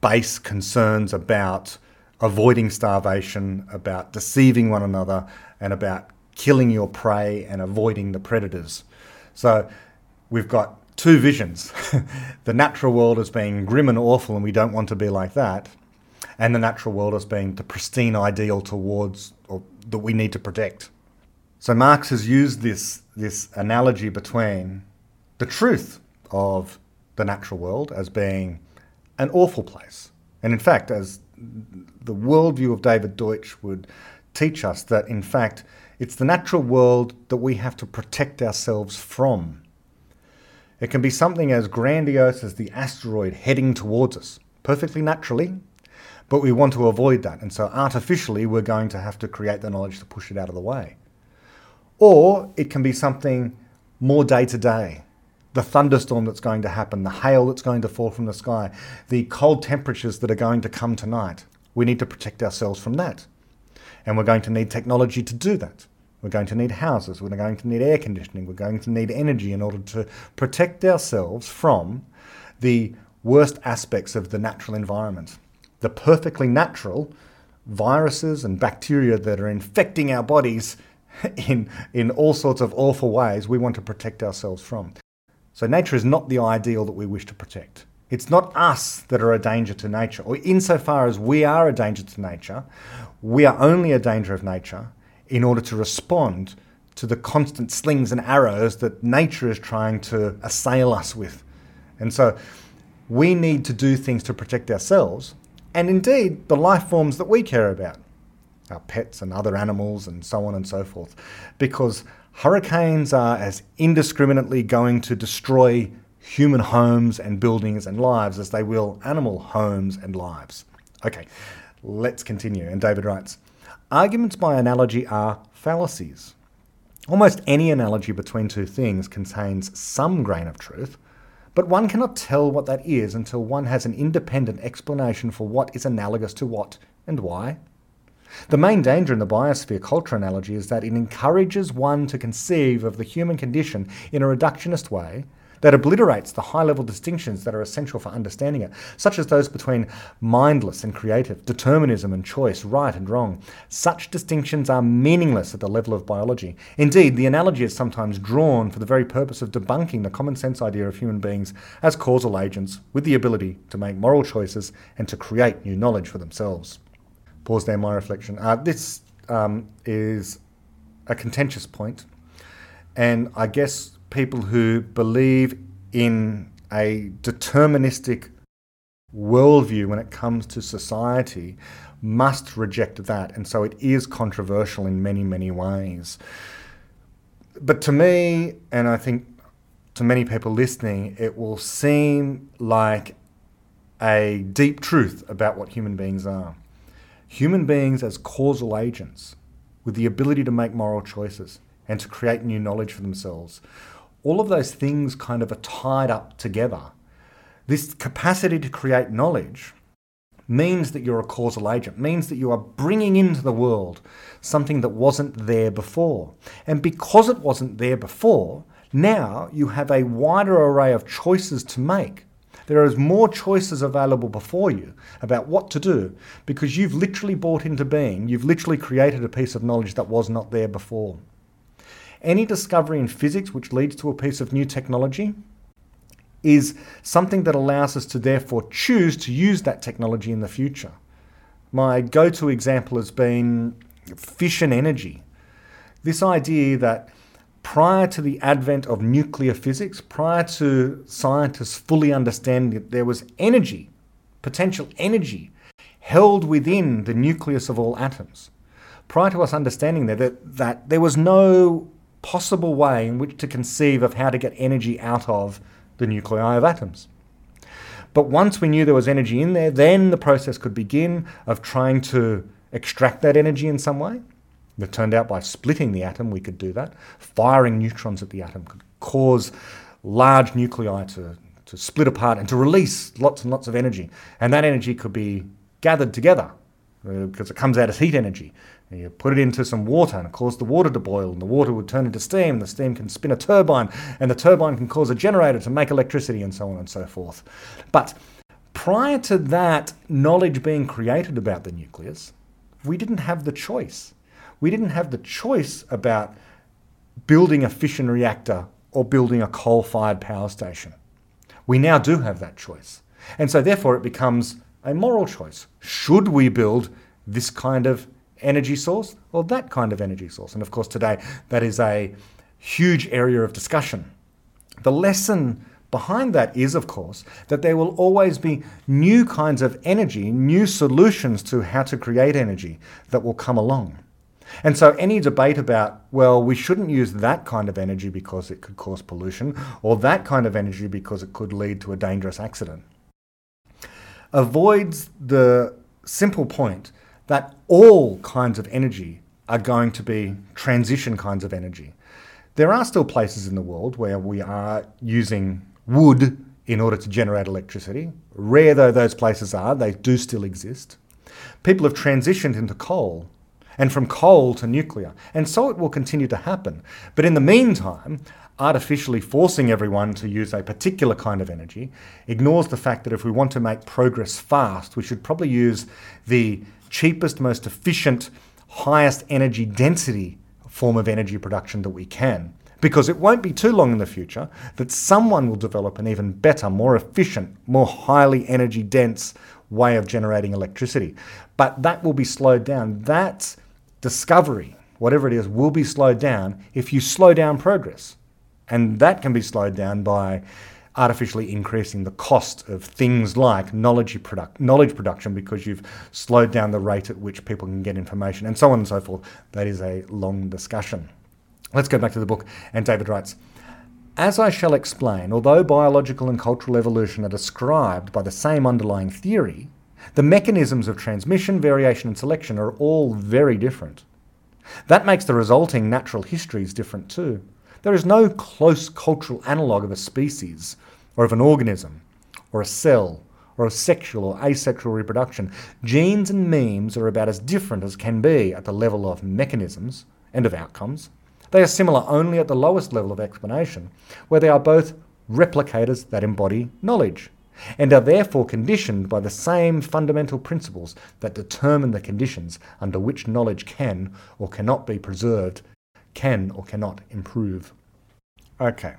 [0.00, 1.78] base concerns about
[2.20, 5.26] avoiding starvation, about deceiving one another,
[5.60, 8.84] and about killing your prey and avoiding the predators.
[9.34, 9.68] So
[10.30, 11.72] we've got two visions
[12.44, 15.34] the natural world as being grim and awful, and we don't want to be like
[15.34, 15.68] that,
[16.38, 20.38] and the natural world as being the pristine ideal towards or that we need to
[20.38, 20.90] protect.
[21.58, 24.82] So Marx has used this, this analogy between
[25.38, 26.78] the truth of
[27.16, 28.60] the natural world as being
[29.18, 30.10] an awful place.
[30.42, 33.86] And in fact, as the worldview of David Deutsch would
[34.34, 35.64] teach us, that in fact,
[35.98, 39.62] it's the natural world that we have to protect ourselves from.
[40.84, 45.54] It can be something as grandiose as the asteroid heading towards us, perfectly naturally,
[46.28, 47.40] but we want to avoid that.
[47.40, 50.50] And so artificially, we're going to have to create the knowledge to push it out
[50.50, 50.96] of the way.
[51.98, 53.56] Or it can be something
[53.98, 55.04] more day to day.
[55.54, 58.70] The thunderstorm that's going to happen, the hail that's going to fall from the sky,
[59.08, 61.46] the cold temperatures that are going to come tonight.
[61.74, 63.26] We need to protect ourselves from that.
[64.04, 65.86] And we're going to need technology to do that.
[66.24, 69.10] We're going to need houses, we're going to need air conditioning, we're going to need
[69.10, 70.06] energy in order to
[70.36, 72.06] protect ourselves from
[72.60, 75.36] the worst aspects of the natural environment.
[75.80, 77.12] The perfectly natural
[77.66, 80.78] viruses and bacteria that are infecting our bodies
[81.46, 84.94] in, in all sorts of awful ways we want to protect ourselves from.
[85.52, 87.84] So, nature is not the ideal that we wish to protect.
[88.08, 91.74] It's not us that are a danger to nature, or insofar as we are a
[91.74, 92.64] danger to nature,
[93.20, 94.88] we are only a danger of nature
[95.34, 96.54] in order to respond
[96.94, 101.42] to the constant slings and arrows that nature is trying to assail us with.
[101.98, 102.38] And so
[103.08, 105.34] we need to do things to protect ourselves
[105.74, 107.98] and indeed the life forms that we care about,
[108.70, 111.16] our pets and other animals and so on and so forth,
[111.58, 118.50] because hurricanes are as indiscriminately going to destroy human homes and buildings and lives as
[118.50, 120.64] they will animal homes and lives.
[121.04, 121.26] Okay,
[121.82, 122.68] let's continue.
[122.68, 123.38] And David writes,
[123.94, 126.34] Arguments by analogy are fallacies.
[127.06, 130.98] Almost any analogy between two things contains some grain of truth,
[131.54, 135.70] but one cannot tell what that is until one has an independent explanation for what
[135.76, 136.76] is analogous to what
[137.06, 137.58] and why.
[138.48, 142.82] The main danger in the biosphere culture analogy is that it encourages one to conceive
[142.82, 145.24] of the human condition in a reductionist way
[145.64, 149.48] that obliterates the high level distinctions that are essential for understanding it, such as those
[149.48, 149.86] between
[150.20, 153.42] mindless and creative, determinism and choice, right and wrong.
[153.70, 156.54] Such distinctions are meaningless at the level of biology.
[156.76, 160.60] Indeed, the analogy is sometimes drawn for the very purpose of debunking the common sense
[160.60, 165.08] idea of human beings as causal agents with the ability to make moral choices and
[165.08, 166.78] to create new knowledge for themselves.
[167.44, 168.38] Pause there, my reflection.
[168.38, 169.00] Uh, this
[169.30, 170.40] um, is
[171.06, 172.04] a contentious point,
[172.96, 175.58] and I guess people who believe
[175.92, 178.30] in a deterministic
[179.14, 181.56] worldview when it comes to society
[182.00, 183.36] must reject that.
[183.36, 186.16] And so it is controversial in many, many ways.
[187.60, 189.26] But to me, and I think
[189.94, 193.16] to many people listening, it will seem like
[194.00, 196.54] a deep truth about what human beings are.
[197.26, 199.34] Human beings as causal agents
[199.84, 203.60] with the ability to make moral choices and to create new knowledge for themselves
[204.24, 206.80] all of those things kind of are tied up together.
[207.66, 209.74] This capacity to create knowledge
[210.48, 214.00] means that you're a causal agent, means that you are bringing into the world
[214.40, 216.34] something that wasn't there before.
[216.66, 221.80] And because it wasn't there before, now you have a wider array of choices to
[221.80, 222.24] make.
[222.66, 227.66] There is more choices available before you about what to do because you've literally brought
[227.66, 231.18] into being, you've literally created a piece of knowledge that was not there before.
[232.24, 235.34] Any discovery in physics which leads to a piece of new technology
[236.42, 240.92] is something that allows us to therefore choose to use that technology in the future.
[241.70, 243.76] My go to example has been
[244.16, 245.22] fission energy.
[246.02, 247.10] This idea that
[247.62, 253.24] prior to the advent of nuclear physics, prior to scientists fully understanding that there was
[253.38, 253.90] energy,
[254.40, 255.50] potential energy,
[256.00, 258.50] held within the nucleus of all atoms,
[259.08, 261.90] prior to us understanding that, that, that there was no
[262.24, 265.60] possible way in which to conceive of how to get energy out of
[265.98, 267.06] the nuclei of atoms.
[268.14, 271.60] But once we knew there was energy in there, then the process could begin of
[271.60, 274.22] trying to extract that energy in some way.
[274.78, 276.94] It turned out by splitting the atom, we could do that.
[277.18, 279.52] Firing neutrons at the atom could cause
[280.02, 284.08] large nuclei to, to split apart and to release lots and lots of energy.
[284.40, 285.44] And that energy could be
[285.82, 286.50] gathered together
[287.06, 288.54] uh, because it comes out as heat energy.
[288.90, 291.46] You put it into some water and it causes the water to boil, and the
[291.46, 292.60] water would turn into steam.
[292.60, 293.88] The steam can spin a turbine,
[294.20, 297.04] and the turbine can cause a generator to make electricity, and so on and so
[297.06, 297.42] forth.
[297.90, 298.14] But
[298.72, 302.32] prior to that knowledge being created about the nucleus,
[302.84, 304.14] we didn't have the choice.
[304.60, 306.34] We didn't have the choice about
[307.26, 310.94] building a fission reactor or building a coal fired power station.
[311.66, 313.02] We now do have that choice.
[313.38, 315.66] And so, therefore, it becomes a moral choice.
[315.80, 316.90] Should we build
[317.26, 318.06] this kind of
[318.44, 320.52] energy source or that kind of energy source?
[320.54, 322.14] And of course, today, that is a
[322.58, 324.10] huge area of discussion.
[324.82, 329.78] The lesson behind that is, of course, that there will always be new kinds of
[329.84, 332.80] energy, new solutions to how to create energy
[333.10, 333.98] that will come along.
[334.62, 338.60] And so, any debate about, well, we shouldn't use that kind of energy because it
[338.60, 342.40] could cause pollution, or that kind of energy because it could lead to a dangerous
[342.40, 342.82] accident,
[344.32, 346.92] avoids the simple point
[347.26, 351.92] that all kinds of energy are going to be transition kinds of energy.
[352.56, 357.08] There are still places in the world where we are using wood in order to
[357.08, 358.10] generate electricity.
[358.34, 360.96] Rare though those places are, they do still exist.
[361.62, 363.28] People have transitioned into coal
[363.76, 365.12] and from coal to nuclear.
[365.34, 366.82] And so it will continue to happen.
[367.16, 368.20] But in the meantime,
[368.58, 371.90] artificially forcing everyone to use a particular kind of energy
[372.28, 375.86] ignores the fact that if we want to make progress fast, we should probably use
[376.26, 378.30] the cheapest, most efficient,
[378.68, 382.52] highest energy density form of energy production that we can.
[382.80, 386.32] Because it won't be too long in the future that someone will develop an even
[386.32, 389.34] better, more efficient, more highly energy dense
[389.70, 391.14] way of generating electricity.
[391.56, 393.02] But that will be slowed down.
[393.02, 393.56] That
[394.00, 398.16] discovery, whatever it is, will be slowed down if you slow down progress.
[398.68, 400.42] And that can be slowed down by
[400.96, 406.70] artificially increasing the cost of things like knowledge, product, knowledge production because you've slowed down
[406.70, 409.22] the rate at which people can get information, and so on and so forth.
[409.52, 411.08] That is a long discussion.
[411.72, 412.46] Let's go back to the book.
[412.72, 413.34] And David writes
[414.16, 419.10] As I shall explain, although biological and cultural evolution are described by the same underlying
[419.10, 419.68] theory,
[420.14, 424.04] the mechanisms of transmission, variation, and selection are all very different.
[424.86, 427.42] That makes the resulting natural histories different too.
[427.84, 430.78] There is no close cultural analogue of a species,
[431.18, 432.00] or of an organism,
[432.50, 433.20] or a cell,
[433.58, 435.52] or of sexual or asexual reproduction.
[435.84, 440.06] Genes and memes are about as different as can be at the level of mechanisms
[440.32, 441.10] and of outcomes.
[441.50, 443.90] They are similar only at the lowest level of explanation,
[444.28, 444.94] where they are both
[445.30, 447.28] replicators that embody knowledge
[447.76, 453.28] and are therefore conditioned by the same fundamental principles that determine the conditions under which
[453.28, 455.60] knowledge can or cannot be preserved,
[456.14, 457.72] can or cannot improve.
[458.60, 458.94] Okay,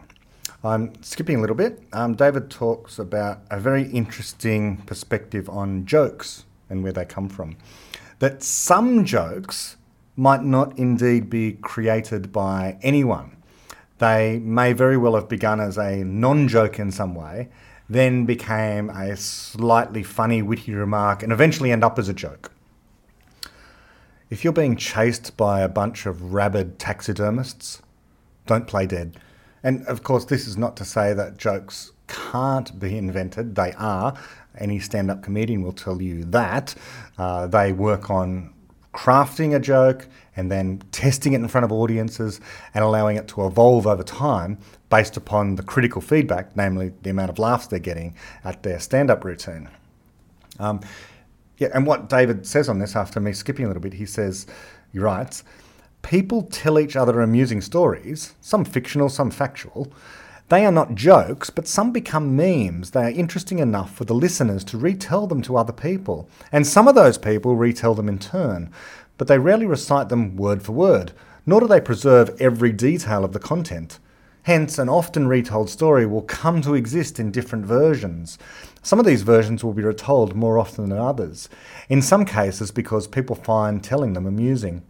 [0.63, 1.81] I'm skipping a little bit.
[1.93, 7.57] Um, David talks about a very interesting perspective on jokes and where they come from.
[8.19, 9.77] That some jokes
[10.15, 13.37] might not indeed be created by anyone.
[13.97, 17.49] They may very well have begun as a non joke in some way
[17.89, 22.51] then became a slightly funny, witty remark, and eventually end up as a joke.
[24.35, 27.81] If you're being chased by a bunch of rabid taxidermists,
[28.45, 29.17] don't play dead.
[29.63, 33.55] And of course, this is not to say that jokes can't be invented.
[33.55, 34.13] They are.
[34.57, 36.75] Any stand up comedian will tell you that.
[37.17, 38.53] Uh, they work on
[38.93, 42.41] crafting a joke and then testing it in front of audiences
[42.73, 44.57] and allowing it to evolve over time
[44.89, 49.09] based upon the critical feedback, namely the amount of laughs they're getting at their stand
[49.09, 49.69] up routine.
[50.59, 50.81] Um,
[51.57, 54.45] yeah, and what David says on this, after me skipping a little bit, he says,
[54.91, 55.43] he writes,
[56.01, 59.91] people tell each other amusing stories, some fictional, some factual.
[60.49, 62.91] They are not jokes, but some become memes.
[62.91, 66.29] They are interesting enough for the listeners to retell them to other people.
[66.51, 68.71] And some of those people retell them in turn,
[69.17, 71.13] but they rarely recite them word for word,
[71.45, 73.97] nor do they preserve every detail of the content.
[74.43, 78.37] Hence, an often retold story will come to exist in different versions.
[78.85, 81.49] Some of these versions will be retold more often than others,
[81.89, 84.83] in some cases because people find telling them amusing.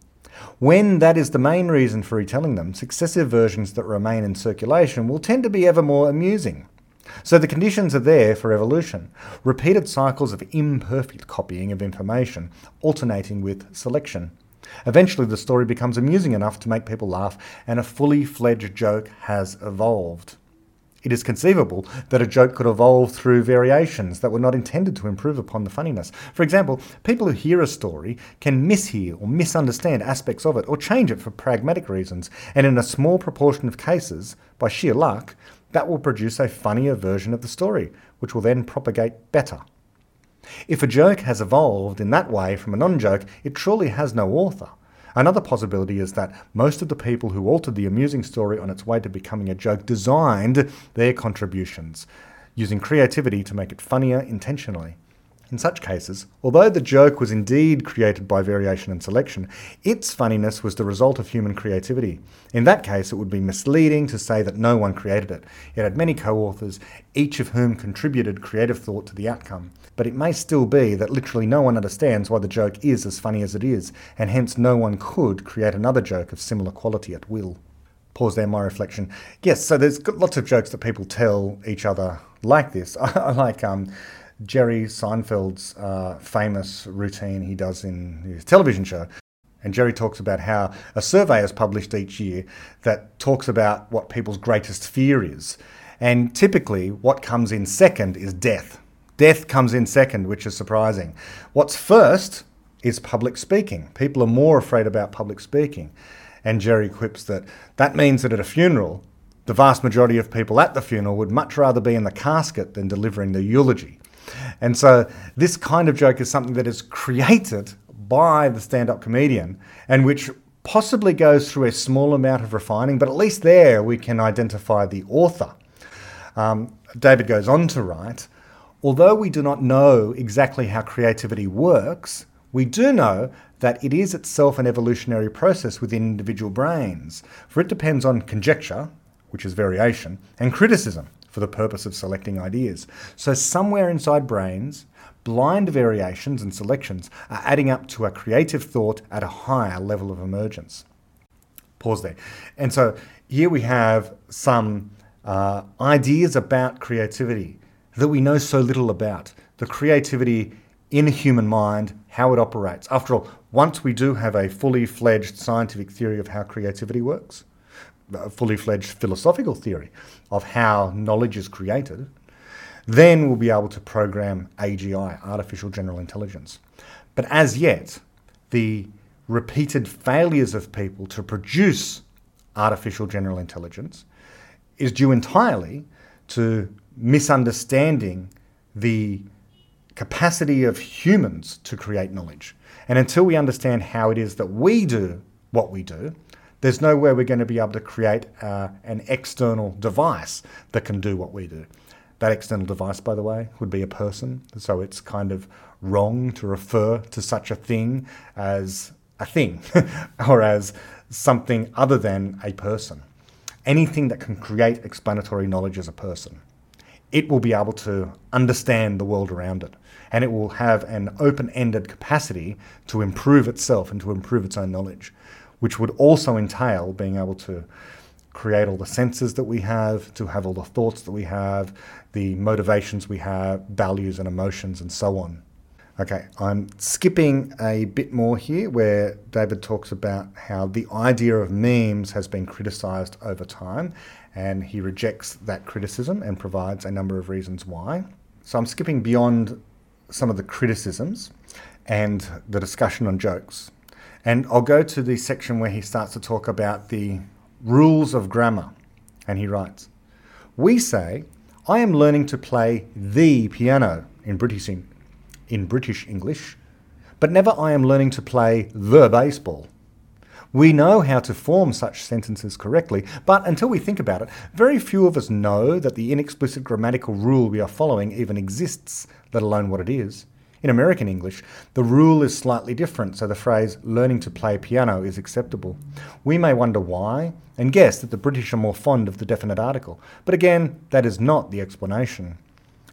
[0.59, 5.07] When that is the main reason for retelling them, successive versions that remain in circulation
[5.07, 6.67] will tend to be ever more amusing.
[7.23, 9.11] So the conditions are there for evolution
[9.45, 14.31] repeated cycles of imperfect copying of information, alternating with selection.
[14.85, 19.07] Eventually, the story becomes amusing enough to make people laugh, and a fully fledged joke
[19.21, 20.35] has evolved.
[21.05, 25.07] It is conceivable that a joke could evolve through variations that were not intended to
[25.07, 26.11] improve upon the funniness.
[26.33, 30.75] For example, people who hear a story can mishear or misunderstand aspects of it or
[30.75, 35.35] change it for pragmatic reasons, and in a small proportion of cases, by sheer luck,
[35.73, 39.59] that will produce a funnier version of the story, which will then propagate better.
[40.67, 44.15] If a joke has evolved in that way from a non joke, it truly has
[44.15, 44.69] no author.
[45.15, 48.85] Another possibility is that most of the people who altered the amusing story on its
[48.85, 52.05] way to becoming a joke designed their contributions,
[52.53, 54.97] using creativity to make it funnier intentionally.
[55.51, 59.47] In such cases, although the joke was indeed created by variation and selection,
[59.83, 62.19] its funniness was the result of human creativity.
[62.51, 65.43] In that case, it would be misleading to say that no one created it.
[65.75, 66.79] It had many co authors,
[67.13, 69.71] each of whom contributed creative thought to the outcome.
[69.95, 73.19] But it may still be that literally no one understands why the joke is as
[73.19, 77.13] funny as it is, and hence no one could create another joke of similar quality
[77.13, 77.57] at will.
[78.15, 79.11] Pause there, my reflection.
[79.43, 82.95] Yes, so there's lots of jokes that people tell each other like this.
[83.01, 83.91] I like um,
[84.43, 89.07] Jerry Seinfeld's uh, famous routine he does in his television show.
[89.63, 92.45] And Jerry talks about how a survey is published each year
[92.83, 95.57] that talks about what people's greatest fear is.
[95.99, 98.79] And typically, what comes in second is death.
[99.17, 101.15] Death comes in second, which is surprising.
[101.53, 102.43] What's first
[102.83, 103.89] is public speaking.
[103.95, 105.91] People are more afraid about public speaking.
[106.43, 107.43] And Jerry quips that
[107.77, 109.03] that means that at a funeral,
[109.45, 112.73] the vast majority of people at the funeral would much rather be in the casket
[112.75, 113.99] than delivering the eulogy.
[114.61, 117.73] And so this kind of joke is something that is created
[118.07, 120.29] by the stand up comedian and which
[120.63, 124.85] possibly goes through a small amount of refining, but at least there we can identify
[124.85, 125.53] the author.
[126.35, 128.27] Um, David goes on to write
[128.83, 134.13] Although we do not know exactly how creativity works, we do know that it is
[134.13, 138.89] itself an evolutionary process within individual brains, for it depends on conjecture,
[139.31, 142.87] which is variation, and criticism, for the purpose of selecting ideas.
[143.17, 144.85] So, somewhere inside brains,
[145.25, 150.13] blind variations and selections are adding up to a creative thought at a higher level
[150.13, 150.85] of emergence.
[151.77, 152.15] Pause there.
[152.57, 152.95] And so,
[153.27, 154.91] here we have some
[155.25, 157.59] uh, ideas about creativity
[157.97, 159.33] that we know so little about.
[159.57, 160.53] The creativity
[160.89, 162.87] in a human mind, how it operates.
[162.89, 167.43] After all, once we do have a fully fledged scientific theory of how creativity works,
[168.31, 169.91] fully fledged philosophical theory
[170.31, 172.07] of how knowledge is created,
[172.85, 176.59] then we'll be able to program AGI, artificial general intelligence.
[177.15, 177.99] But as yet,
[178.51, 178.87] the
[179.27, 182.03] repeated failures of people to produce
[182.55, 184.05] artificial general intelligence
[184.77, 185.85] is due entirely
[186.27, 188.29] to misunderstanding
[188.75, 189.21] the
[189.95, 192.55] capacity of humans to create knowledge.
[192.87, 196.13] And until we understand how it is that we do what we do,
[196.65, 200.41] there's no way we're going to be able to create uh, an external device
[200.71, 201.63] that can do what we do.
[202.17, 204.41] That external device, by the way, would be a person.
[204.57, 205.47] So it's kind of
[205.79, 209.61] wrong to refer to such a thing as a thing
[210.27, 210.73] or as
[211.11, 213.03] something other than a person.
[213.67, 216.39] Anything that can create explanatory knowledge as a person.
[217.11, 219.75] It will be able to understand the world around it
[220.11, 222.57] and it will have an open ended capacity
[222.87, 225.13] to improve itself and to improve its own knowledge
[225.65, 227.63] which would also entail being able to
[228.33, 231.73] create all the senses that we have, to have all the thoughts that we have,
[232.11, 235.41] the motivations we have, values and emotions, and so on.
[235.99, 241.49] Okay, I'm skipping a bit more here where David talks about how the idea of
[241.49, 243.91] memes has been criticized over time,
[244.35, 248.03] and he rejects that criticism and provides a number of reasons why.
[248.43, 249.59] So I'm skipping beyond
[250.11, 251.31] some of the criticisms
[251.87, 253.71] and the discussion on jokes.
[254.25, 257.19] And I'll go to the section where he starts to talk about the
[257.61, 258.71] rules of grammar.
[259.27, 259.89] And he writes
[260.57, 261.25] We say,
[261.67, 264.67] I am learning to play the piano in British,
[265.47, 266.57] in British English,
[267.19, 269.67] but never I am learning to play the baseball.
[270.53, 274.79] We know how to form such sentences correctly, but until we think about it, very
[274.79, 279.43] few of us know that the inexplicit grammatical rule we are following even exists, let
[279.43, 280.25] alone what it is.
[280.65, 281.43] In American English,
[281.75, 285.77] the rule is slightly different, so the phrase learning to play piano is acceptable.
[286.23, 289.59] We may wonder why, and guess that the British are more fond of the definite
[289.59, 292.39] article, but again, that is not the explanation.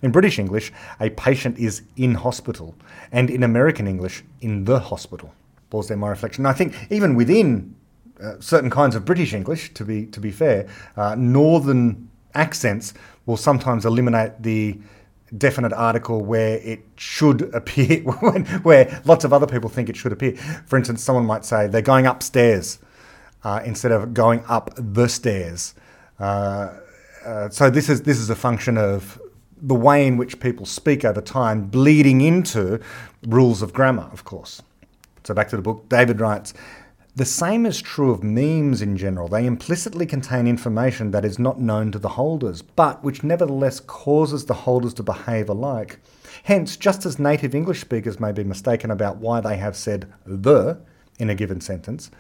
[0.03, 0.71] In British English,
[1.01, 2.75] a patient is in hospital,
[3.11, 5.33] and in American English, in the hospital.
[5.71, 6.45] Balls there, my reflection.
[6.45, 7.75] I think even within
[8.23, 10.69] uh, certain kinds of British English, to be to be fair,
[10.99, 12.93] uh, northern accents
[13.25, 14.77] will sometimes eliminate the
[15.37, 18.01] definite article where it should appear,
[18.63, 20.37] where lots of other people think it should appear.
[20.67, 22.79] For instance, someone might say they're going upstairs
[23.45, 25.75] uh, instead of going up the stairs.
[26.19, 26.75] Uh,
[27.25, 29.21] uh, so this is this is a function of
[29.61, 32.81] the way in which people speak over time, bleeding into
[33.27, 34.61] rules of grammar, of course.
[35.25, 36.53] So back to the book, David writes.
[37.15, 39.29] The same is true of memes in general.
[39.29, 44.47] They implicitly contain information that is not known to the holders, but which nevertheless causes
[44.47, 45.99] the holders to behave alike.
[46.45, 50.79] Hence, just as native English speakers may be mistaken about why they have said the
[51.19, 52.11] in a given sentence,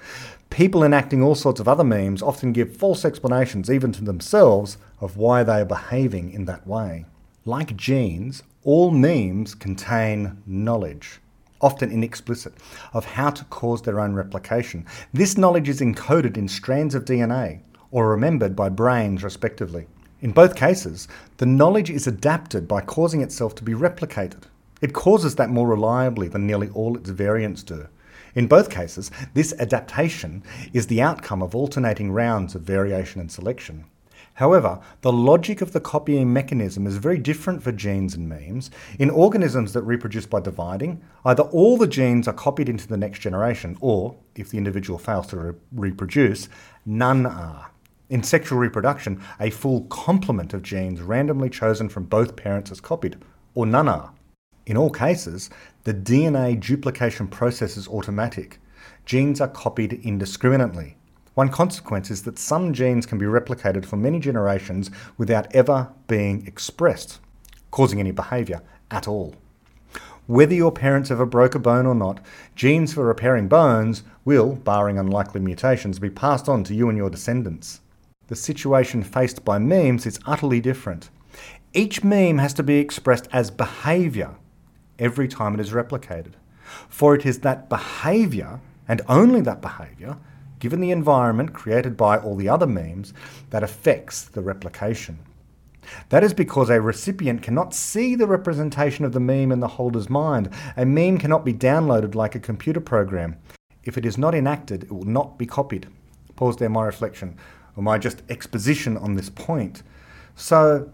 [0.51, 5.17] people enacting all sorts of other memes often give false explanations, even to themselves, of
[5.17, 7.07] why they are behaving in that way.
[7.47, 11.22] Like genes, all memes contain knowledge
[11.63, 12.55] often inexplicit,
[12.93, 14.85] of how to cause their own replication.
[15.13, 17.61] This knowledge is encoded in strands of DNA
[17.91, 19.87] or remembered by brains, respectively.
[20.21, 21.09] In both cases,
[21.39, 24.45] the knowledge is adapted by causing itself to be replicated.
[24.81, 27.87] It causes that more reliably than nearly all its variants do.
[28.35, 30.43] In both cases, this adaptation
[30.73, 33.85] is the outcome of alternating rounds of variation and selection.
[34.35, 38.71] However, the logic of the copying mechanism is very different for genes and memes.
[38.99, 43.19] In organisms that reproduce by dividing, either all the genes are copied into the next
[43.19, 46.49] generation, or, if the individual fails to re- reproduce,
[46.87, 47.71] none are.
[48.09, 53.17] In sexual reproduction, a full complement of genes randomly chosen from both parents is copied,
[53.55, 54.13] or none are.
[54.65, 55.51] In all cases,
[55.85, 58.61] the DNA duplication process is automatic.
[59.05, 60.97] Genes are copied indiscriminately.
[61.35, 66.47] One consequence is that some genes can be replicated for many generations without ever being
[66.47, 67.21] expressed,
[67.71, 68.61] causing any behaviour
[68.91, 69.35] at all.
[70.27, 72.21] Whether your parents ever broke a bone or not,
[72.55, 77.11] genes for repairing bones will, barring unlikely mutations, be passed on to you and your
[77.11, 77.81] descendants.
[78.29, 81.11] The situation faced by memes is utterly different.
[81.73, 84.37] Each meme has to be expressed as behaviour
[84.99, 86.35] every time it is replicated.
[86.89, 90.19] For it is that behaviour, and only that behaviour,
[90.63, 93.13] given the environment created by all the other memes,
[93.51, 95.19] that affects the replication.
[96.11, 100.09] That is because a recipient cannot see the representation of the meme in the holder's
[100.09, 100.51] mind.
[100.77, 103.39] A meme cannot be downloaded like a computer program.
[103.83, 105.89] If it is not enacted, it will not be copied.
[106.37, 107.37] Pause there, my reflection,
[107.75, 109.83] or my just exposition on this point.
[110.37, 110.93] So,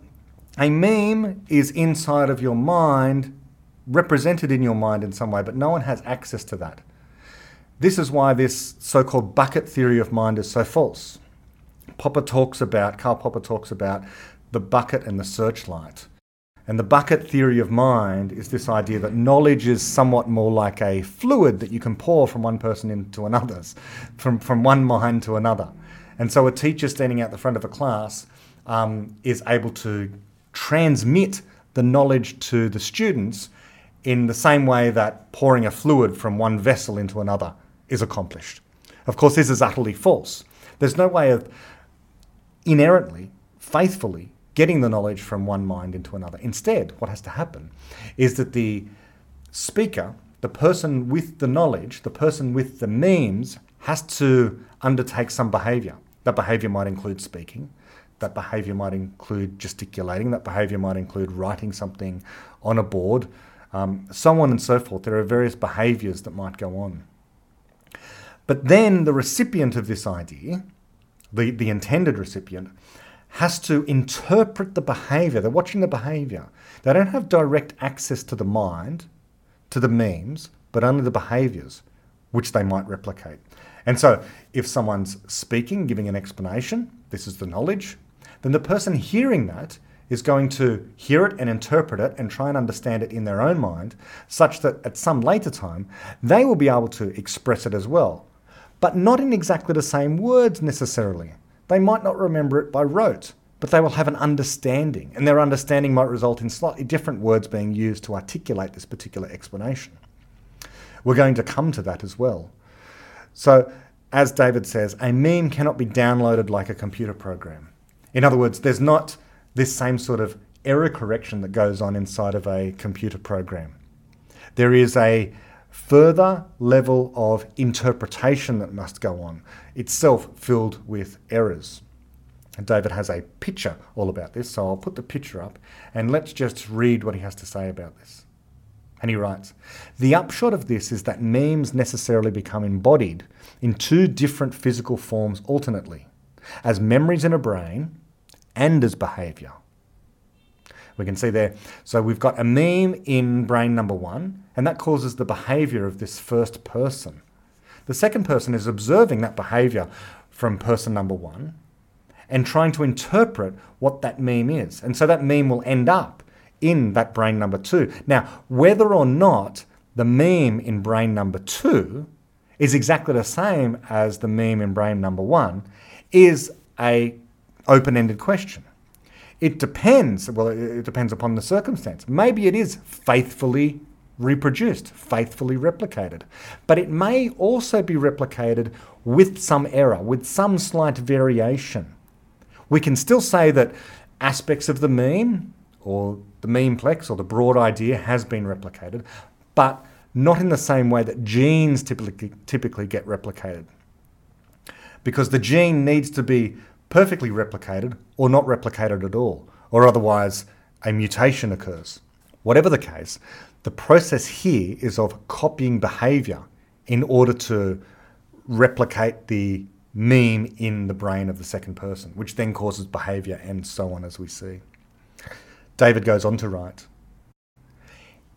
[0.56, 3.38] a meme is inside of your mind,
[3.86, 6.80] represented in your mind in some way, but no one has access to that.
[7.80, 11.20] This is why this so called bucket theory of mind is so false.
[11.96, 14.02] Popper talks about, Karl Popper talks about
[14.50, 16.08] the bucket and the searchlight.
[16.66, 20.82] And the bucket theory of mind is this idea that knowledge is somewhat more like
[20.82, 23.76] a fluid that you can pour from one person into another's,
[24.16, 25.70] from, from one mind to another.
[26.18, 28.26] And so a teacher standing out the front of a class
[28.66, 30.12] um, is able to
[30.52, 31.42] transmit
[31.74, 33.50] the knowledge to the students
[34.02, 37.54] in the same way that pouring a fluid from one vessel into another
[37.88, 38.60] is accomplished.
[39.06, 40.44] Of course, this is utterly false.
[40.78, 41.48] There's no way of
[42.64, 46.38] inherently, faithfully getting the knowledge from one mind into another.
[46.42, 47.70] Instead, what has to happen
[48.16, 48.84] is that the
[49.50, 55.50] speaker, the person with the knowledge, the person with the memes, has to undertake some
[55.50, 55.96] behavior.
[56.24, 57.70] That behavior might include speaking,
[58.18, 62.22] that behavior might include gesticulating, that behavior might include writing something
[62.62, 63.28] on a board,
[63.72, 65.04] um, so on and so forth.
[65.04, 67.04] There are various behaviors that might go on.
[68.48, 70.64] But then the recipient of this idea,
[71.30, 72.70] the, the intended recipient,
[73.28, 75.42] has to interpret the behavior.
[75.42, 76.48] They're watching the behavior.
[76.82, 79.04] They don't have direct access to the mind,
[79.68, 81.82] to the memes, but only the behaviors,
[82.30, 83.38] which they might replicate.
[83.84, 84.24] And so,
[84.54, 87.98] if someone's speaking, giving an explanation, this is the knowledge,
[88.40, 89.78] then the person hearing that
[90.08, 93.42] is going to hear it and interpret it and try and understand it in their
[93.42, 93.94] own mind,
[94.26, 95.86] such that at some later time,
[96.22, 98.24] they will be able to express it as well
[98.80, 101.32] but not in exactly the same words necessarily.
[101.68, 105.40] They might not remember it by rote, but they will have an understanding, and their
[105.40, 109.98] understanding might result in slightly different words being used to articulate this particular explanation.
[111.04, 112.50] We're going to come to that as well.
[113.34, 113.70] So,
[114.12, 117.68] as David says, a meme cannot be downloaded like a computer program.
[118.14, 119.16] In other words, there's not
[119.54, 123.74] this same sort of error correction that goes on inside of a computer program.
[124.54, 125.32] There is a
[125.86, 129.42] further level of interpretation that must go on,
[129.74, 131.80] itself filled with errors.
[132.58, 135.58] And David has a picture all about this, so I'll put the picture up
[135.94, 138.26] and let's just read what he has to say about this.
[139.00, 139.54] And he writes
[139.98, 143.24] The upshot of this is that memes necessarily become embodied
[143.62, 146.06] in two different physical forms alternately,
[146.64, 147.98] as memories in a brain
[148.54, 149.52] and as behavior.
[150.98, 151.54] We can see there.
[151.84, 155.98] So we've got a meme in brain number one, and that causes the behavior of
[155.98, 157.22] this first person.
[157.86, 159.88] The second person is observing that behavior
[160.28, 161.54] from person number one,
[162.28, 164.82] and trying to interpret what that meme is.
[164.82, 166.22] And so that meme will end up
[166.60, 167.90] in that brain number two.
[168.06, 169.64] Now, whether or not
[169.96, 172.06] the meme in brain number two
[172.58, 175.62] is exactly the same as the meme in brain number one
[176.10, 177.14] is a
[177.68, 178.64] open-ended question.
[179.40, 182.08] It depends, well, it depends upon the circumstance.
[182.08, 183.80] Maybe it is faithfully
[184.18, 186.22] reproduced, faithfully replicated.
[186.66, 188.72] But it may also be replicated
[189.04, 191.94] with some error, with some slight variation.
[192.68, 193.72] We can still say that
[194.20, 199.04] aspects of the meme or the memeplex or the broad idea has been replicated,
[199.54, 199.84] but
[200.14, 203.64] not in the same way that genes typically, typically get replicated.
[205.04, 206.56] Because the gene needs to be
[206.88, 210.46] perfectly replicated or not replicated at all, or otherwise
[210.84, 212.00] a mutation occurs.
[212.42, 213.18] Whatever the case,
[213.64, 216.42] the process here is of copying behavior
[216.86, 217.80] in order to
[218.46, 223.66] replicate the meme in the brain of the second person, which then causes behavior and
[223.66, 224.60] so on, as we see.
[225.76, 226.86] David goes on to write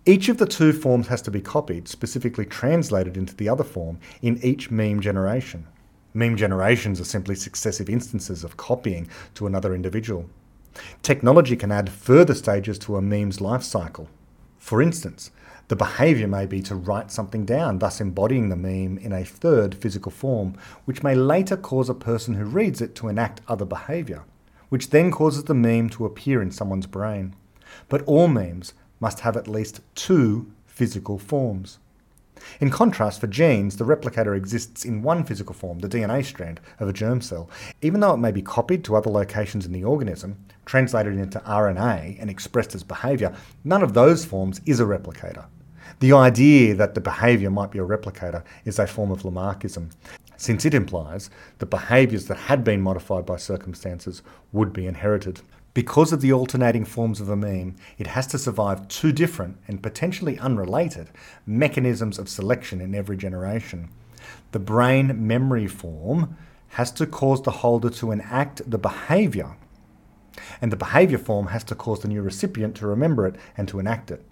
[0.05, 3.99] Each of the two forms has to be copied, specifically translated into the other form,
[4.21, 5.67] in each meme generation.
[6.13, 10.29] Meme generations are simply successive instances of copying to another individual.
[11.03, 14.09] Technology can add further stages to a meme's life cycle.
[14.57, 15.31] For instance,
[15.69, 19.73] the behaviour may be to write something down, thus embodying the meme in a third
[19.75, 24.23] physical form, which may later cause a person who reads it to enact other behaviour,
[24.67, 27.35] which then causes the meme to appear in someone's brain.
[27.87, 31.79] But all memes must have at least two physical forms.
[32.59, 36.87] In contrast, for genes, the replicator exists in one physical form, the DNA strand of
[36.87, 37.49] a germ cell.
[37.81, 42.19] Even though it may be copied to other locations in the organism, translated into RNA,
[42.19, 43.33] and expressed as behaviour,
[43.63, 45.45] none of those forms is a replicator.
[45.99, 49.91] The idea that the behaviour might be a replicator is a form of Lamarckism,
[50.37, 51.29] since it implies
[51.59, 55.41] that behaviours that had been modified by circumstances would be inherited.
[55.73, 59.81] Because of the alternating forms of a meme, it has to survive two different and
[59.81, 61.09] potentially unrelated
[61.45, 63.89] mechanisms of selection in every generation.
[64.51, 66.35] The brain memory form
[66.69, 69.55] has to cause the holder to enact the behaviour,
[70.61, 73.79] and the behaviour form has to cause the new recipient to remember it and to
[73.79, 74.25] enact it.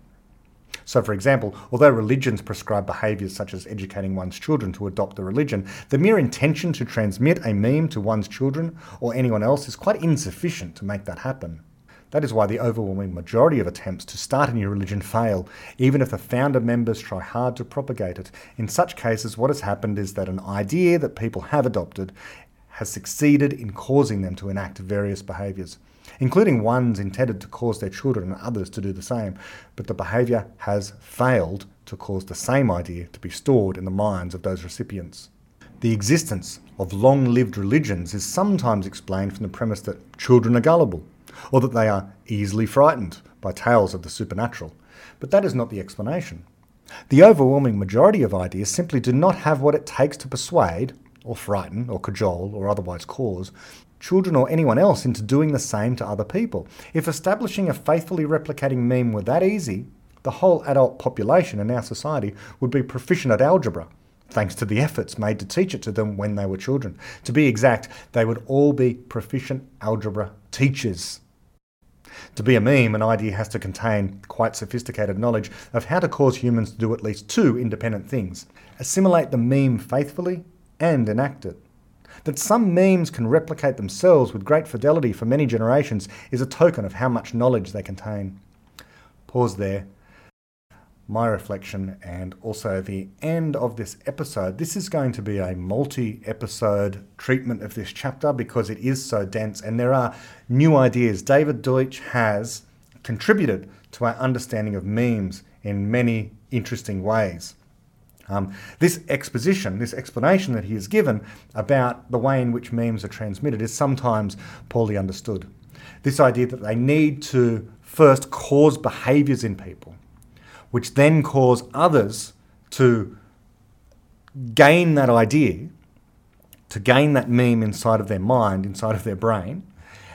[0.90, 5.24] So, for example, although religions prescribe behaviours such as educating one's children to adopt the
[5.24, 9.76] religion, the mere intention to transmit a meme to one's children or anyone else is
[9.76, 11.62] quite insufficient to make that happen.
[12.10, 16.02] That is why the overwhelming majority of attempts to start a new religion fail, even
[16.02, 18.32] if the founder members try hard to propagate it.
[18.58, 22.14] In such cases, what has happened is that an idea that people have adopted
[22.70, 25.78] has succeeded in causing them to enact various behaviours
[26.20, 29.38] including ones intended to cause their children and others to do the same,
[29.76, 33.92] but the behaviour has failed to cause the same idea to be stored in the
[33.92, 35.30] minds of those recipients.
[35.82, 40.62] The existence of long lived religions is sometimes explained from the premise that children are
[40.62, 41.04] gullible,
[41.52, 44.74] or that they are easily frightened by tales of the supernatural.
[45.20, 46.44] But that is not the explanation.
[47.10, 50.94] The overwhelming majority of ideas simply do not have what it takes to persuade,
[51.24, 53.52] or frighten, or cajole, or otherwise cause
[54.00, 56.68] children or anyone else into doing the same to other people.
[56.94, 59.88] If establishing a faithfully replicating meme were that easy,
[60.24, 63.88] the whole adult population in our society would be proficient at algebra,
[64.30, 66.98] thanks to the efforts made to teach it to them when they were children.
[67.24, 71.22] To be exact, they would all be proficient algebra teachers.
[72.36, 76.08] To be a meme, an idea has to contain quite sophisticated knowledge of how to
[76.08, 78.46] cause humans to do at least two independent things
[78.80, 80.44] assimilate the meme faithfully
[80.80, 81.58] and enact it.
[82.24, 86.86] That some memes can replicate themselves with great fidelity for many generations is a token
[86.86, 88.40] of how much knowledge they contain.
[89.28, 89.88] Pause there.
[91.08, 94.58] My reflection and also the end of this episode.
[94.58, 99.04] This is going to be a multi episode treatment of this chapter because it is
[99.04, 100.16] so dense and there are
[100.48, 101.24] new ideas.
[101.24, 102.64] David Deutsch has
[103.02, 107.56] contributed to our understanding of memes in many interesting ways.
[108.30, 111.26] Um, this exposition, this explanation that he has given
[111.56, 114.38] about the way in which memes are transmitted is sometimes
[114.70, 115.48] poorly understood.
[116.04, 119.96] This idea that they need to first cause behaviours in people,
[120.72, 122.34] which then cause others
[122.72, 123.18] to
[124.54, 125.70] gain that idea,
[126.70, 129.64] to gain that meme inside of their mind, inside of their brain,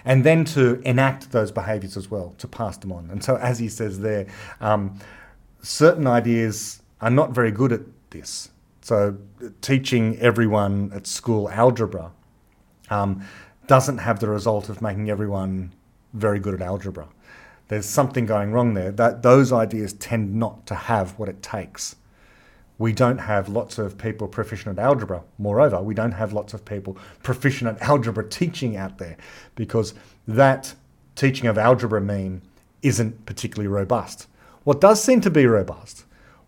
[0.04, 3.10] and then to enact those behaviours as well, to pass them on.
[3.10, 4.26] And so, as he says there,
[4.60, 4.98] um,
[5.62, 7.80] certain ideas are not very good at
[8.14, 8.48] this.
[8.80, 9.16] So,
[9.60, 12.12] teaching everyone at school algebra
[12.88, 13.22] um,
[13.66, 15.72] doesn't have the result of making everyone
[16.14, 17.08] very good at algebra.
[17.68, 18.92] There's something going wrong there.
[18.92, 21.96] That those ideas tend not to have what it takes.
[22.78, 25.22] we don't have lots of people proficient at algebra.
[25.38, 29.16] Moreover, we don't have lots of people proficient at algebra teaching out there
[29.54, 29.94] because
[30.26, 30.74] that
[31.14, 32.42] teaching of algebra meme
[32.82, 34.26] isn't particularly robust.
[34.64, 36.03] What does seem to be robust,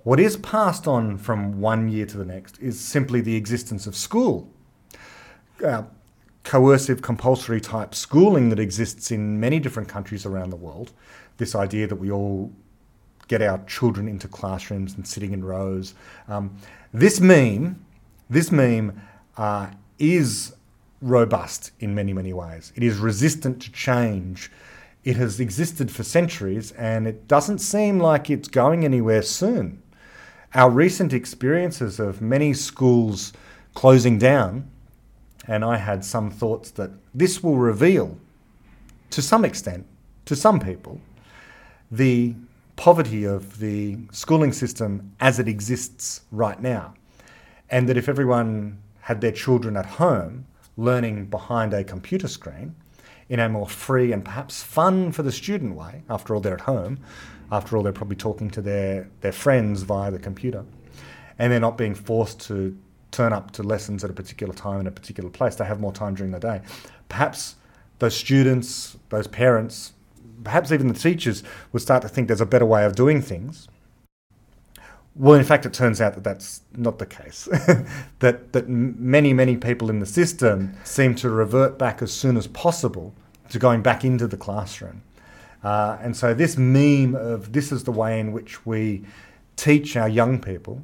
[0.06, 3.96] what is passed on from one year to the next, is simply the existence of
[3.96, 4.48] school.
[5.64, 5.82] Uh,
[6.44, 10.92] coercive, compulsory type schooling that exists in many different countries around the world.
[11.38, 12.52] This idea that we all
[13.26, 15.94] get our children into classrooms and sitting in rows.
[16.28, 16.56] Um,
[16.94, 17.84] this meme,
[18.30, 19.02] this meme
[19.36, 20.54] uh, is
[21.02, 22.72] robust in many, many ways.
[22.76, 24.52] It is resistant to change.
[25.02, 29.82] It has existed for centuries and it doesn't seem like it's going anywhere soon.
[30.56, 33.34] Our recent experiences of many schools
[33.74, 34.70] closing down,
[35.46, 38.16] and I had some thoughts that this will reveal,
[39.10, 39.84] to some extent,
[40.24, 40.98] to some people,
[41.90, 42.34] the
[42.76, 46.94] poverty of the schooling system as it exists right now.
[47.68, 50.46] And that if everyone had their children at home
[50.78, 52.74] learning behind a computer screen
[53.28, 56.62] in a more free and perhaps fun for the student way, after all, they're at
[56.62, 56.98] home,
[57.50, 60.64] after all, they're probably talking to their, their friends via the computer,
[61.38, 62.76] and they're not being forced to
[63.10, 65.54] turn up to lessons at a particular time in a particular place.
[65.54, 66.60] They have more time during the day.
[67.08, 67.56] Perhaps
[67.98, 69.92] those students, those parents,
[70.44, 71.42] perhaps even the teachers
[71.72, 73.68] would start to think there's a better way of doing things.
[75.14, 77.46] Well, in fact, it turns out that that's not the case.
[78.18, 82.46] that that many many people in the system seem to revert back as soon as
[82.46, 83.14] possible
[83.48, 85.02] to going back into the classroom.
[85.66, 89.02] Uh, and so this meme of this is the way in which we
[89.56, 90.80] teach our young people,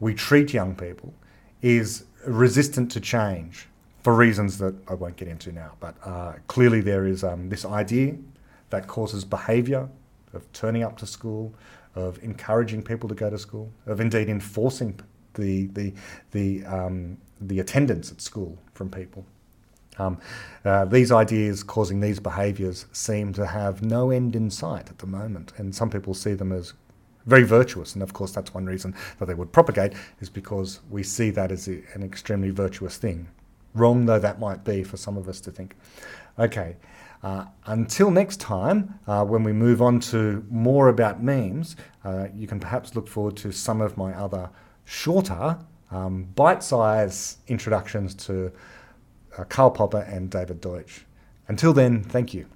[0.00, 1.14] we treat young people,
[1.62, 3.68] is resistant to change
[4.02, 5.72] for reasons that I won't get into now.
[5.80, 8.14] But uh, clearly, there is um, this idea
[8.68, 9.88] that causes behaviour
[10.34, 11.54] of turning up to school,
[11.94, 15.00] of encouraging people to go to school, of indeed enforcing
[15.32, 15.94] the the
[16.32, 19.24] the um, the attendance at school from people.
[19.98, 20.18] Um,
[20.64, 25.06] uh, these ideas causing these behaviours seem to have no end in sight at the
[25.06, 26.72] moment, and some people see them as
[27.26, 27.94] very virtuous.
[27.94, 31.52] And of course, that's one reason that they would propagate is because we see that
[31.52, 33.28] as a, an extremely virtuous thing.
[33.74, 35.76] Wrong though that might be for some of us to think.
[36.38, 36.76] Okay,
[37.22, 42.46] uh, until next time, uh, when we move on to more about memes, uh, you
[42.46, 44.50] can perhaps look forward to some of my other
[44.84, 45.58] shorter,
[45.90, 48.50] um, bite sized introductions to
[49.36, 51.04] uh, Karl Popper and David Deutsch.
[51.48, 52.46] Until then, thank you.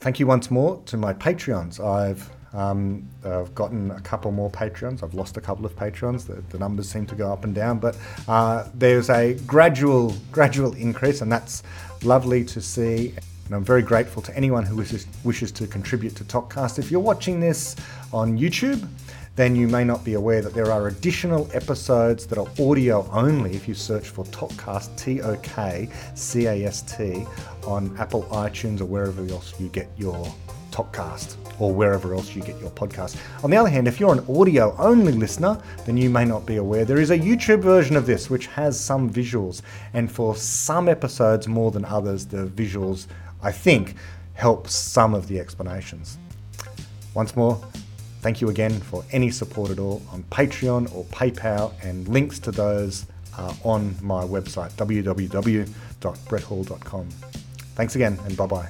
[0.00, 1.78] Thank you once more to my Patreons.
[1.78, 5.02] I've um, I've gotten a couple more Patreons.
[5.02, 6.26] I've lost a couple of Patreons.
[6.26, 7.96] The, the numbers seem to go up and down, but
[8.28, 11.62] uh, there's a gradual, gradual increase, and that's
[12.02, 13.14] lovely to see.
[13.46, 16.78] And I'm very grateful to anyone who wishes, wishes to contribute to ToKCast.
[16.78, 17.74] If you're watching this
[18.12, 18.86] on YouTube,
[19.34, 23.54] then you may not be aware that there are additional episodes that are audio only
[23.54, 27.26] if you search for ToKCast, T O K C A S T,
[27.66, 30.34] on Apple iTunes or wherever else you get your
[30.70, 33.16] ToKCast or wherever else you get your podcast.
[33.44, 36.56] On the other hand, if you're an audio only listener, then you may not be
[36.56, 39.62] aware there is a YouTube version of this which has some visuals,
[39.94, 43.06] and for some episodes more than others, the visuals
[43.42, 43.96] I think,
[44.34, 46.16] help some of the explanations.
[47.14, 47.60] Once more,
[48.22, 52.50] thank you again for any support at all on Patreon or PayPal, and links to
[52.50, 53.06] those
[53.36, 57.08] are on my website, www.bretthall.com.
[57.74, 58.68] Thanks again, and bye bye.